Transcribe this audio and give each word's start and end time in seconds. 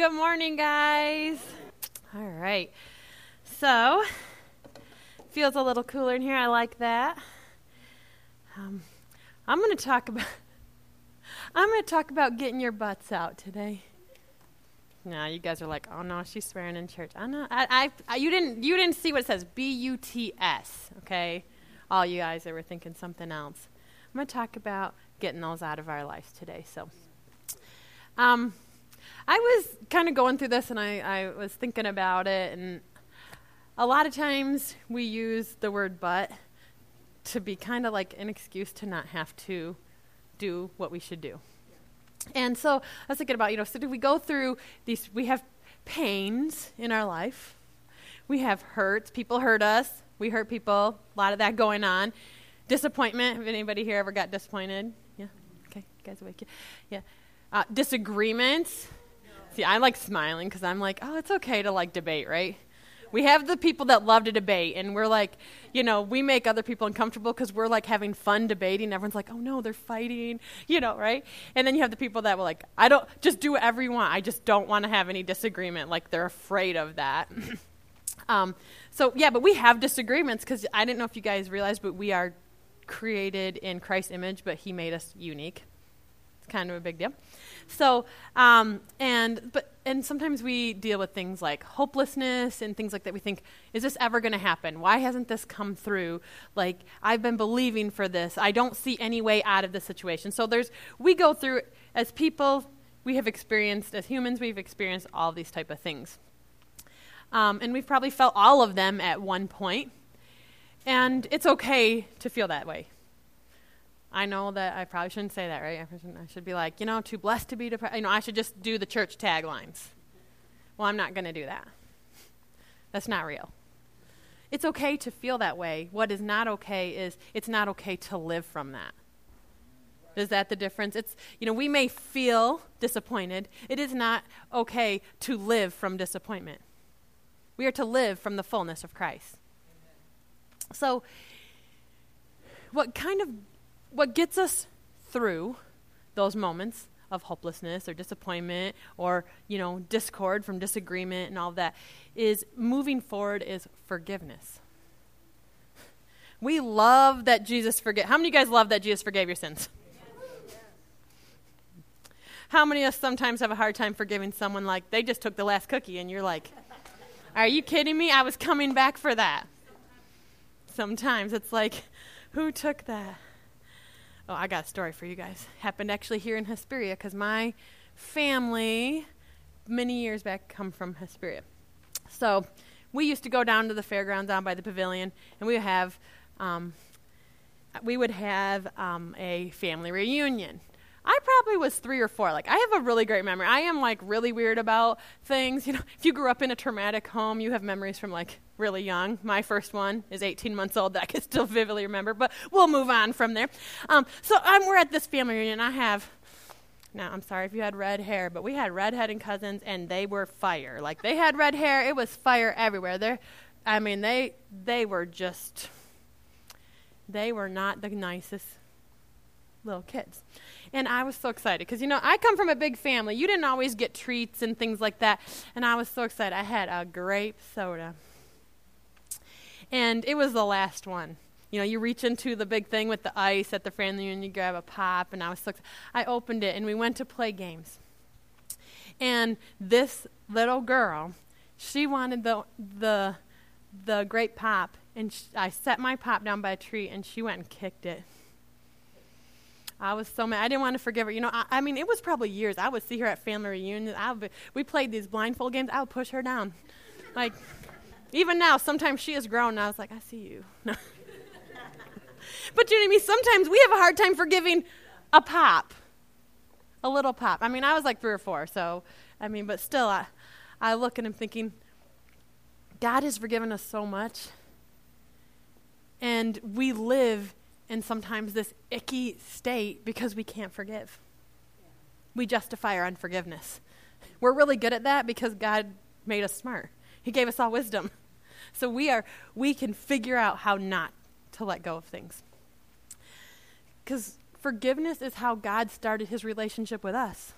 Good 0.00 0.14
morning, 0.14 0.56
guys. 0.56 1.38
All 2.16 2.22
right. 2.22 2.72
So, 3.44 4.02
feels 5.28 5.56
a 5.56 5.62
little 5.62 5.82
cooler 5.84 6.14
in 6.14 6.22
here. 6.22 6.36
I 6.36 6.46
like 6.46 6.78
that. 6.78 7.18
Um, 8.56 8.80
I'm 9.46 9.58
going 9.58 9.76
to 9.76 9.84
talk 9.84 10.08
about 10.08 10.24
I'm 11.54 11.68
going 11.68 11.82
to 11.82 11.86
talk 11.86 12.10
about 12.10 12.38
getting 12.38 12.60
your 12.60 12.72
butts 12.72 13.12
out 13.12 13.36
today. 13.36 13.82
Now 15.04 15.26
you 15.26 15.38
guys 15.38 15.60
are 15.60 15.66
like, 15.66 15.86
"Oh 15.92 16.00
no, 16.00 16.22
she's 16.24 16.46
swearing 16.46 16.76
in 16.76 16.88
church." 16.88 17.10
I 17.14 17.26
know. 17.26 17.46
I, 17.50 17.66
I, 17.68 17.90
I 18.08 18.16
you 18.16 18.30
didn't 18.30 18.64
you 18.64 18.78
didn't 18.78 18.96
see 18.96 19.12
what 19.12 19.20
it 19.20 19.26
says 19.26 19.44
B 19.44 19.70
U 19.70 19.98
T 19.98 20.32
S, 20.40 20.88
okay? 21.00 21.44
All 21.90 22.06
you 22.06 22.20
guys 22.20 22.44
that 22.44 22.54
were 22.54 22.62
thinking 22.62 22.94
something 22.94 23.30
else. 23.30 23.68
I'm 24.06 24.16
going 24.16 24.26
to 24.26 24.32
talk 24.32 24.56
about 24.56 24.94
getting 25.18 25.42
those 25.42 25.60
out 25.60 25.78
of 25.78 25.90
our 25.90 26.06
lives 26.06 26.32
today. 26.32 26.64
So, 26.66 26.88
um, 28.16 28.54
I 29.28 29.38
was 29.38 29.76
kind 29.88 30.08
of 30.08 30.14
going 30.14 30.38
through 30.38 30.48
this 30.48 30.70
and 30.70 30.80
I, 30.80 31.00
I 31.00 31.30
was 31.30 31.52
thinking 31.52 31.86
about 31.86 32.26
it, 32.26 32.58
and 32.58 32.80
a 33.78 33.86
lot 33.86 34.06
of 34.06 34.14
times 34.14 34.74
we 34.88 35.04
use 35.04 35.56
the 35.60 35.70
word 35.70 36.00
but 36.00 36.30
to 37.24 37.40
be 37.40 37.56
kind 37.56 37.86
of 37.86 37.92
like 37.92 38.14
an 38.18 38.28
excuse 38.28 38.72
to 38.72 38.86
not 38.86 39.06
have 39.06 39.34
to 39.36 39.76
do 40.38 40.70
what 40.76 40.90
we 40.90 40.98
should 40.98 41.20
do. 41.20 41.38
And 42.34 42.56
so 42.56 42.76
I 42.76 42.80
was 43.08 43.18
thinking 43.18 43.34
about, 43.34 43.50
you 43.50 43.56
know, 43.56 43.64
so 43.64 43.78
do 43.78 43.88
we 43.88 43.98
go 43.98 44.18
through 44.18 44.56
these, 44.84 45.08
we 45.12 45.26
have 45.26 45.42
pains 45.84 46.72
in 46.78 46.92
our 46.92 47.04
life, 47.04 47.56
we 48.28 48.40
have 48.40 48.62
hurts, 48.62 49.10
people 49.10 49.40
hurt 49.40 49.62
us, 49.62 50.02
we 50.18 50.30
hurt 50.30 50.48
people, 50.48 50.98
a 51.16 51.18
lot 51.18 51.32
of 51.32 51.38
that 51.38 51.56
going 51.56 51.84
on. 51.84 52.12
Disappointment, 52.68 53.38
have 53.38 53.46
anybody 53.46 53.84
here 53.84 53.98
ever 53.98 54.12
got 54.12 54.30
disappointed? 54.30 54.92
Yeah? 55.16 55.26
Okay, 55.66 55.80
you 55.80 56.04
guys 56.04 56.20
awake? 56.20 56.46
Yeah. 56.90 57.00
Uh, 57.52 57.64
disagreements. 57.72 58.88
See, 59.52 59.64
I 59.64 59.78
like 59.78 59.96
smiling 59.96 60.48
because 60.48 60.62
I'm 60.62 60.78
like, 60.80 61.00
oh, 61.02 61.16
it's 61.16 61.30
okay 61.30 61.62
to 61.62 61.72
like 61.72 61.92
debate, 61.92 62.28
right? 62.28 62.56
We 63.12 63.24
have 63.24 63.48
the 63.48 63.56
people 63.56 63.86
that 63.86 64.04
love 64.04 64.24
to 64.24 64.32
debate, 64.32 64.76
and 64.76 64.94
we're 64.94 65.08
like, 65.08 65.36
you 65.72 65.82
know, 65.82 66.00
we 66.00 66.22
make 66.22 66.46
other 66.46 66.62
people 66.62 66.86
uncomfortable 66.86 67.32
because 67.32 67.52
we're 67.52 67.66
like 67.66 67.86
having 67.86 68.14
fun 68.14 68.46
debating. 68.46 68.92
Everyone's 68.92 69.16
like, 69.16 69.30
oh 69.30 69.38
no, 69.38 69.60
they're 69.60 69.72
fighting, 69.72 70.38
you 70.68 70.80
know, 70.80 70.96
right? 70.96 71.24
And 71.56 71.66
then 71.66 71.74
you 71.74 71.82
have 71.82 71.90
the 71.90 71.96
people 71.96 72.22
that 72.22 72.38
were 72.38 72.44
like, 72.44 72.62
I 72.78 72.88
don't, 72.88 73.06
just 73.20 73.40
do 73.40 73.52
whatever 73.52 73.82
you 73.82 73.90
want. 73.90 74.12
I 74.12 74.20
just 74.20 74.44
don't 74.44 74.68
want 74.68 74.84
to 74.84 74.88
have 74.88 75.08
any 75.08 75.24
disagreement. 75.24 75.90
Like 75.90 76.10
they're 76.10 76.26
afraid 76.26 76.76
of 76.76 76.96
that. 76.96 77.28
um, 78.28 78.54
so, 78.92 79.12
yeah, 79.16 79.30
but 79.30 79.42
we 79.42 79.54
have 79.54 79.80
disagreements 79.80 80.44
because 80.44 80.64
I 80.72 80.84
didn't 80.84 80.98
know 80.98 81.04
if 81.04 81.16
you 81.16 81.22
guys 81.22 81.50
realized, 81.50 81.82
but 81.82 81.94
we 81.94 82.12
are 82.12 82.32
created 82.86 83.56
in 83.56 83.80
Christ's 83.80 84.12
image, 84.12 84.44
but 84.44 84.58
He 84.58 84.72
made 84.72 84.92
us 84.92 85.12
unique. 85.16 85.64
Kind 86.50 86.68
of 86.68 86.76
a 86.76 86.80
big 86.80 86.98
deal. 86.98 87.12
So, 87.68 88.04
um, 88.34 88.80
and 88.98 89.52
but 89.52 89.72
and 89.86 90.04
sometimes 90.04 90.42
we 90.42 90.72
deal 90.74 90.98
with 90.98 91.12
things 91.12 91.40
like 91.40 91.62
hopelessness 91.62 92.60
and 92.60 92.76
things 92.76 92.92
like 92.92 93.04
that. 93.04 93.14
We 93.14 93.20
think, 93.20 93.44
is 93.72 93.84
this 93.84 93.96
ever 94.00 94.20
going 94.20 94.32
to 94.32 94.38
happen? 94.38 94.80
Why 94.80 94.98
hasn't 94.98 95.28
this 95.28 95.44
come 95.44 95.76
through? 95.76 96.20
Like 96.56 96.80
I've 97.04 97.22
been 97.22 97.36
believing 97.36 97.88
for 97.88 98.08
this. 98.08 98.36
I 98.36 98.50
don't 98.50 98.74
see 98.74 98.96
any 98.98 99.20
way 99.20 99.44
out 99.44 99.64
of 99.64 99.70
this 99.70 99.84
situation. 99.84 100.32
So 100.32 100.48
there's 100.48 100.72
we 100.98 101.14
go 101.14 101.32
through 101.34 101.62
as 101.94 102.10
people. 102.10 102.68
We 103.04 103.14
have 103.14 103.28
experienced 103.28 103.94
as 103.94 104.06
humans. 104.06 104.40
We've 104.40 104.58
experienced 104.58 105.06
all 105.14 105.30
these 105.30 105.52
type 105.52 105.70
of 105.70 105.78
things, 105.78 106.18
um, 107.30 107.60
and 107.62 107.72
we've 107.72 107.86
probably 107.86 108.10
felt 108.10 108.32
all 108.34 108.60
of 108.60 108.74
them 108.74 109.00
at 109.00 109.22
one 109.22 109.46
point. 109.46 109.92
And 110.84 111.28
it's 111.30 111.46
okay 111.46 112.08
to 112.18 112.28
feel 112.28 112.48
that 112.48 112.66
way. 112.66 112.88
I 114.12 114.26
know 114.26 114.50
that 114.50 114.76
I 114.76 114.84
probably 114.84 115.10
shouldn't 115.10 115.32
say 115.32 115.46
that, 115.46 115.62
right? 115.62 115.80
I 115.80 116.26
should 116.26 116.44
be 116.44 116.54
like, 116.54 116.80
you 116.80 116.86
know, 116.86 117.00
too 117.00 117.18
blessed 117.18 117.48
to 117.50 117.56
be 117.56 117.68
depressed. 117.68 117.94
You 117.94 118.02
know, 118.02 118.08
I 118.08 118.20
should 118.20 118.34
just 118.34 118.60
do 118.60 118.76
the 118.76 118.86
church 118.86 119.18
taglines. 119.18 119.88
Well, 120.76 120.88
I'm 120.88 120.96
not 120.96 121.14
going 121.14 121.26
to 121.26 121.32
do 121.32 121.44
that. 121.46 121.68
That's 122.90 123.06
not 123.06 123.24
real. 123.24 123.52
It's 124.50 124.64
okay 124.64 124.96
to 124.96 125.10
feel 125.12 125.38
that 125.38 125.56
way. 125.56 125.88
What 125.92 126.10
is 126.10 126.20
not 126.20 126.48
okay 126.48 126.90
is 126.90 127.16
it's 127.34 127.48
not 127.48 127.68
okay 127.68 127.94
to 127.96 128.16
live 128.16 128.44
from 128.44 128.72
that. 128.72 128.94
Is 130.16 130.28
that 130.28 130.48
the 130.48 130.56
difference? 130.56 130.96
It's, 130.96 131.14
you 131.38 131.46
know, 131.46 131.52
we 131.52 131.68
may 131.68 131.86
feel 131.86 132.62
disappointed. 132.80 133.48
It 133.68 133.78
is 133.78 133.94
not 133.94 134.24
okay 134.52 135.02
to 135.20 135.36
live 135.36 135.72
from 135.72 135.96
disappointment. 135.96 136.60
We 137.56 137.66
are 137.66 137.72
to 137.72 137.84
live 137.84 138.18
from 138.18 138.36
the 138.36 138.42
fullness 138.42 138.82
of 138.82 138.92
Christ. 138.92 139.36
So, 140.72 141.02
what 142.72 142.94
kind 142.94 143.20
of 143.20 143.28
what 143.90 144.14
gets 144.14 144.38
us 144.38 144.66
through 145.10 145.56
those 146.14 146.36
moments 146.36 146.88
of 147.10 147.24
hopelessness 147.24 147.88
or 147.88 147.94
disappointment 147.94 148.76
or 148.96 149.24
you 149.48 149.58
know 149.58 149.80
discord 149.88 150.44
from 150.44 150.58
disagreement 150.58 151.28
and 151.28 151.38
all 151.38 151.50
that 151.50 151.74
is 152.14 152.46
moving 152.56 153.00
forward 153.00 153.42
is 153.42 153.68
forgiveness. 153.86 154.60
We 156.40 156.60
love 156.60 157.24
that 157.24 157.44
jesus 157.44 157.80
forget 157.80 158.06
how 158.06 158.16
many 158.16 158.28
of 158.28 158.34
you 158.34 158.40
guys 158.40 158.48
love 158.48 158.68
that 158.68 158.82
jesus 158.82 159.02
forgave 159.02 159.28
your 159.28 159.36
sins? 159.36 159.68
How 162.48 162.64
many 162.64 162.82
of 162.82 162.88
us 162.88 162.96
sometimes 162.96 163.40
have 163.40 163.52
a 163.52 163.54
hard 163.54 163.76
time 163.76 163.94
forgiving 163.94 164.32
someone 164.32 164.66
like 164.66 164.90
they 164.90 165.02
just 165.02 165.20
took 165.20 165.36
the 165.36 165.44
last 165.44 165.68
cookie 165.68 165.98
and 165.98 166.10
you're 166.10 166.22
like 166.22 166.50
are 167.34 167.46
you 167.46 167.62
kidding 167.62 167.96
me? 167.96 168.10
I 168.10 168.22
was 168.22 168.36
coming 168.36 168.74
back 168.74 168.98
for 168.98 169.14
that. 169.14 169.46
Sometimes 170.74 171.32
it's 171.32 171.52
like 171.52 171.84
who 172.32 172.50
took 172.50 172.84
that 172.86 173.18
Oh, 174.30 174.34
I 174.34 174.46
got 174.46 174.64
a 174.64 174.68
story 174.68 174.92
for 174.92 175.06
you 175.06 175.16
guys. 175.16 175.48
Happened 175.58 175.90
actually 175.90 176.20
here 176.20 176.36
in 176.36 176.44
Hesperia 176.44 176.92
because 176.92 177.16
my 177.16 177.52
family, 177.96 179.04
many 179.66 180.02
years 180.02 180.22
back, 180.22 180.46
come 180.46 180.70
from 180.70 180.94
Hesperia. 180.94 181.40
So 182.08 182.44
we 182.92 183.06
used 183.06 183.24
to 183.24 183.28
go 183.28 183.42
down 183.42 183.66
to 183.66 183.74
the 183.74 183.82
fairgrounds 183.82 184.28
down 184.28 184.44
by 184.44 184.54
the 184.54 184.62
pavilion, 184.62 185.10
and 185.40 185.48
we 185.48 185.54
would 185.54 185.62
have 185.62 185.98
um, 186.38 186.74
we 187.82 187.96
would 187.96 188.12
have 188.12 188.68
um, 188.78 189.16
a 189.18 189.50
family 189.50 189.90
reunion. 189.90 190.60
I 191.04 191.18
probably 191.24 191.56
was 191.56 191.76
three 191.76 192.00
or 192.00 192.08
four. 192.08 192.32
Like 192.32 192.48
I 192.48 192.56
have 192.56 192.82
a 192.82 192.84
really 192.84 193.04
great 193.04 193.24
memory. 193.24 193.46
I 193.46 193.60
am 193.60 193.80
like 193.80 193.98
really 194.02 194.32
weird 194.32 194.58
about 194.58 194.98
things. 195.24 195.66
You 195.70 195.74
know, 195.74 195.80
if 195.96 196.04
you 196.04 196.12
grew 196.12 196.28
up 196.28 196.42
in 196.42 196.50
a 196.50 196.56
traumatic 196.56 197.06
home, 197.08 197.40
you 197.40 197.52
have 197.52 197.62
memories 197.62 197.98
from 197.98 198.10
like 198.10 198.40
really 198.58 198.82
young. 198.82 199.18
My 199.22 199.40
first 199.40 199.72
one 199.72 200.02
is 200.10 200.20
18 200.22 200.54
months 200.54 200.76
old 200.76 200.94
that 200.94 201.02
I 201.04 201.06
can 201.06 201.22
still 201.22 201.46
vividly 201.46 201.84
remember, 201.84 202.12
but 202.12 202.32
we'll 202.50 202.66
move 202.66 202.90
on 202.90 203.12
from 203.12 203.34
there. 203.34 203.48
Um, 203.88 204.04
so 204.22 204.36
I'm, 204.42 204.66
we're 204.66 204.76
at 204.76 204.90
this 204.90 205.06
family 205.06 205.34
reunion. 205.34 205.60
I 205.60 205.70
have, 205.70 206.10
now 206.92 207.10
I'm 207.12 207.22
sorry 207.22 207.46
if 207.46 207.54
you 207.54 207.62
had 207.62 207.76
red 207.76 208.00
hair, 208.00 208.30
but 208.30 208.42
we 208.42 208.54
had 208.54 208.72
redheaded 208.72 209.20
cousins 209.20 209.62
and 209.64 209.88
they 209.88 210.06
were 210.06 210.26
fire. 210.26 210.80
Like 210.80 211.02
they 211.02 211.16
had 211.16 211.38
red 211.38 211.54
hair, 211.54 211.86
it 211.86 211.94
was 211.94 212.14
fire 212.16 212.52
everywhere. 212.56 212.98
They, 212.98 213.18
I 213.64 213.78
mean, 213.78 214.00
they 214.00 214.34
they 214.64 214.86
were 214.86 215.06
just, 215.06 215.68
they 217.08 217.32
were 217.32 217.48
not 217.48 217.80
the 217.80 217.90
nicest 217.90 218.46
little 219.64 219.82
kids. 219.82 220.22
And 220.72 220.86
I 220.86 221.02
was 221.02 221.16
so 221.16 221.28
excited 221.28 221.66
because, 221.66 221.82
you 221.82 221.88
know, 221.88 221.98
I 222.02 222.16
come 222.18 222.36
from 222.36 222.48
a 222.48 222.54
big 222.54 222.76
family. 222.76 223.16
You 223.16 223.26
didn't 223.26 223.44
always 223.44 223.74
get 223.74 223.92
treats 223.92 224.40
and 224.40 224.56
things 224.56 224.80
like 224.80 225.00
that. 225.00 225.20
And 225.54 225.64
I 225.64 225.74
was 225.74 225.88
so 225.88 226.02
excited. 226.04 226.36
I 226.36 226.44
had 226.44 226.68
a 226.68 226.84
grape 226.84 227.36
soda 227.54 227.94
and 229.72 230.04
it 230.06 230.16
was 230.16 230.32
the 230.32 230.44
last 230.44 230.86
one. 230.86 231.16
You 231.50 231.58
know, 231.58 231.64
you 231.64 231.80
reach 231.80 232.04
into 232.04 232.36
the 232.36 232.46
big 232.46 232.68
thing 232.68 232.88
with 232.88 233.02
the 233.02 233.12
ice 233.18 233.52
at 233.52 233.64
the 233.64 233.70
family 233.70 234.08
and 234.08 234.24
you 234.24 234.30
grab 234.30 234.54
a 234.54 234.62
pop, 234.62 235.12
and 235.12 235.22
I 235.22 235.30
was 235.30 235.40
so 235.40 235.50
excited. 235.50 235.68
I 235.94 236.04
opened 236.04 236.44
it, 236.44 236.54
and 236.54 236.64
we 236.64 236.74
went 236.74 236.96
to 236.98 237.04
play 237.04 237.32
games. 237.32 237.78
And 239.00 239.36
this 239.60 240.06
little 240.28 240.60
girl, 240.60 241.14
she 241.56 241.86
wanted 241.86 242.22
the 242.22 242.44
the 242.58 243.16
the 243.84 244.04
grape 244.04 244.36
pop, 244.36 244.76
and 244.94 245.14
I 245.34 245.48
set 245.48 245.78
my 245.78 245.96
pop 245.96 246.24
down 246.24 246.40
by 246.40 246.52
a 246.52 246.56
tree, 246.56 246.88
and 246.88 247.04
she 247.04 247.22
went 247.22 247.38
and 247.38 247.48
kicked 247.48 247.86
it. 247.86 248.02
I 249.80 249.94
was 249.94 250.08
so 250.08 250.26
mad. 250.26 250.44
I 250.44 250.48
didn't 250.48 250.60
want 250.60 250.74
to 250.74 250.78
forgive 250.78 251.06
her. 251.06 251.10
You 251.10 251.22
know, 251.22 251.30
I, 251.32 251.44
I 251.50 251.60
mean, 251.60 251.76
it 251.76 251.88
was 251.88 252.00
probably 252.00 252.28
years. 252.28 252.58
I 252.58 252.68
would 252.68 252.86
see 252.86 252.98
her 252.98 253.06
at 253.06 253.24
family 253.24 253.50
reunions. 253.50 253.96
I 253.96 254.12
would 254.12 254.20
be, 254.20 254.28
we 254.54 254.62
played 254.64 254.92
these 254.92 255.06
blindfold 255.06 255.52
games. 255.52 255.70
I 255.72 255.80
would 255.80 255.90
push 255.90 256.10
her 256.10 256.22
down, 256.22 256.52
like. 257.14 257.32
Even 258.12 258.38
now, 258.38 258.56
sometimes 258.56 259.00
she 259.00 259.12
has 259.12 259.26
grown, 259.26 259.50
and 259.50 259.60
I 259.60 259.66
was 259.66 259.78
like, 259.78 259.92
I 259.92 260.00
see 260.00 260.16
you. 260.16 260.44
but 260.64 260.76
you 262.70 262.76
know 262.76 262.82
what 262.82 262.84
I 262.84 262.88
mean? 262.88 263.00
Sometimes 263.00 263.48
we 263.48 263.58
have 263.68 263.78
a 263.78 263.80
hard 263.80 263.96
time 263.96 264.14
forgiving 264.14 264.64
a 265.12 265.20
pop, 265.20 265.72
a 266.82 266.88
little 266.88 267.12
pop. 267.12 267.38
I 267.42 267.48
mean, 267.48 267.62
I 267.62 267.74
was 267.74 267.84
like 267.84 268.00
three 268.00 268.12
or 268.12 268.18
four, 268.18 268.46
so, 268.46 268.82
I 269.20 269.28
mean, 269.28 269.46
but 269.46 269.60
still, 269.60 269.86
I, 269.86 270.06
I 270.60 270.74
look 270.74 270.98
and 270.98 271.06
I'm 271.06 271.12
thinking, 271.12 271.52
God 272.80 273.04
has 273.04 273.18
forgiven 273.18 273.52
us 273.52 273.62
so 273.62 273.86
much. 273.86 274.28
And 276.00 276.40
we 276.42 276.72
live 276.72 277.34
in 277.70 277.80
sometimes 277.80 278.32
this 278.32 278.52
icky 278.70 279.16
state 279.18 279.84
because 279.84 280.16
we 280.16 280.24
can't 280.24 280.52
forgive. 280.52 280.98
We 282.16 282.26
justify 282.26 282.76
our 282.76 282.84
unforgiveness. 282.84 283.60
We're 284.20 284.32
really 284.32 284.56
good 284.56 284.72
at 284.72 284.82
that 284.82 285.06
because 285.06 285.34
God 285.34 285.72
made 286.04 286.24
us 286.24 286.34
smart. 286.34 286.70
He 287.00 287.12
gave 287.12 287.28
us 287.28 287.40
all 287.40 287.50
wisdom. 287.50 287.90
So 288.52 288.68
we 288.68 288.90
are 288.90 289.04
we 289.34 289.54
can 289.54 289.74
figure 289.74 290.16
out 290.16 290.38
how 290.38 290.56
not 290.56 290.92
to 291.32 291.44
let 291.44 291.62
go 291.62 291.76
of 291.76 291.84
things. 291.84 292.22
Cuz 293.84 294.18
forgiveness 294.38 295.00
is 295.00 295.14
how 295.14 295.34
God 295.34 295.70
started 295.70 296.08
his 296.08 296.24
relationship 296.24 296.82
with 296.82 296.94
us. 296.94 297.34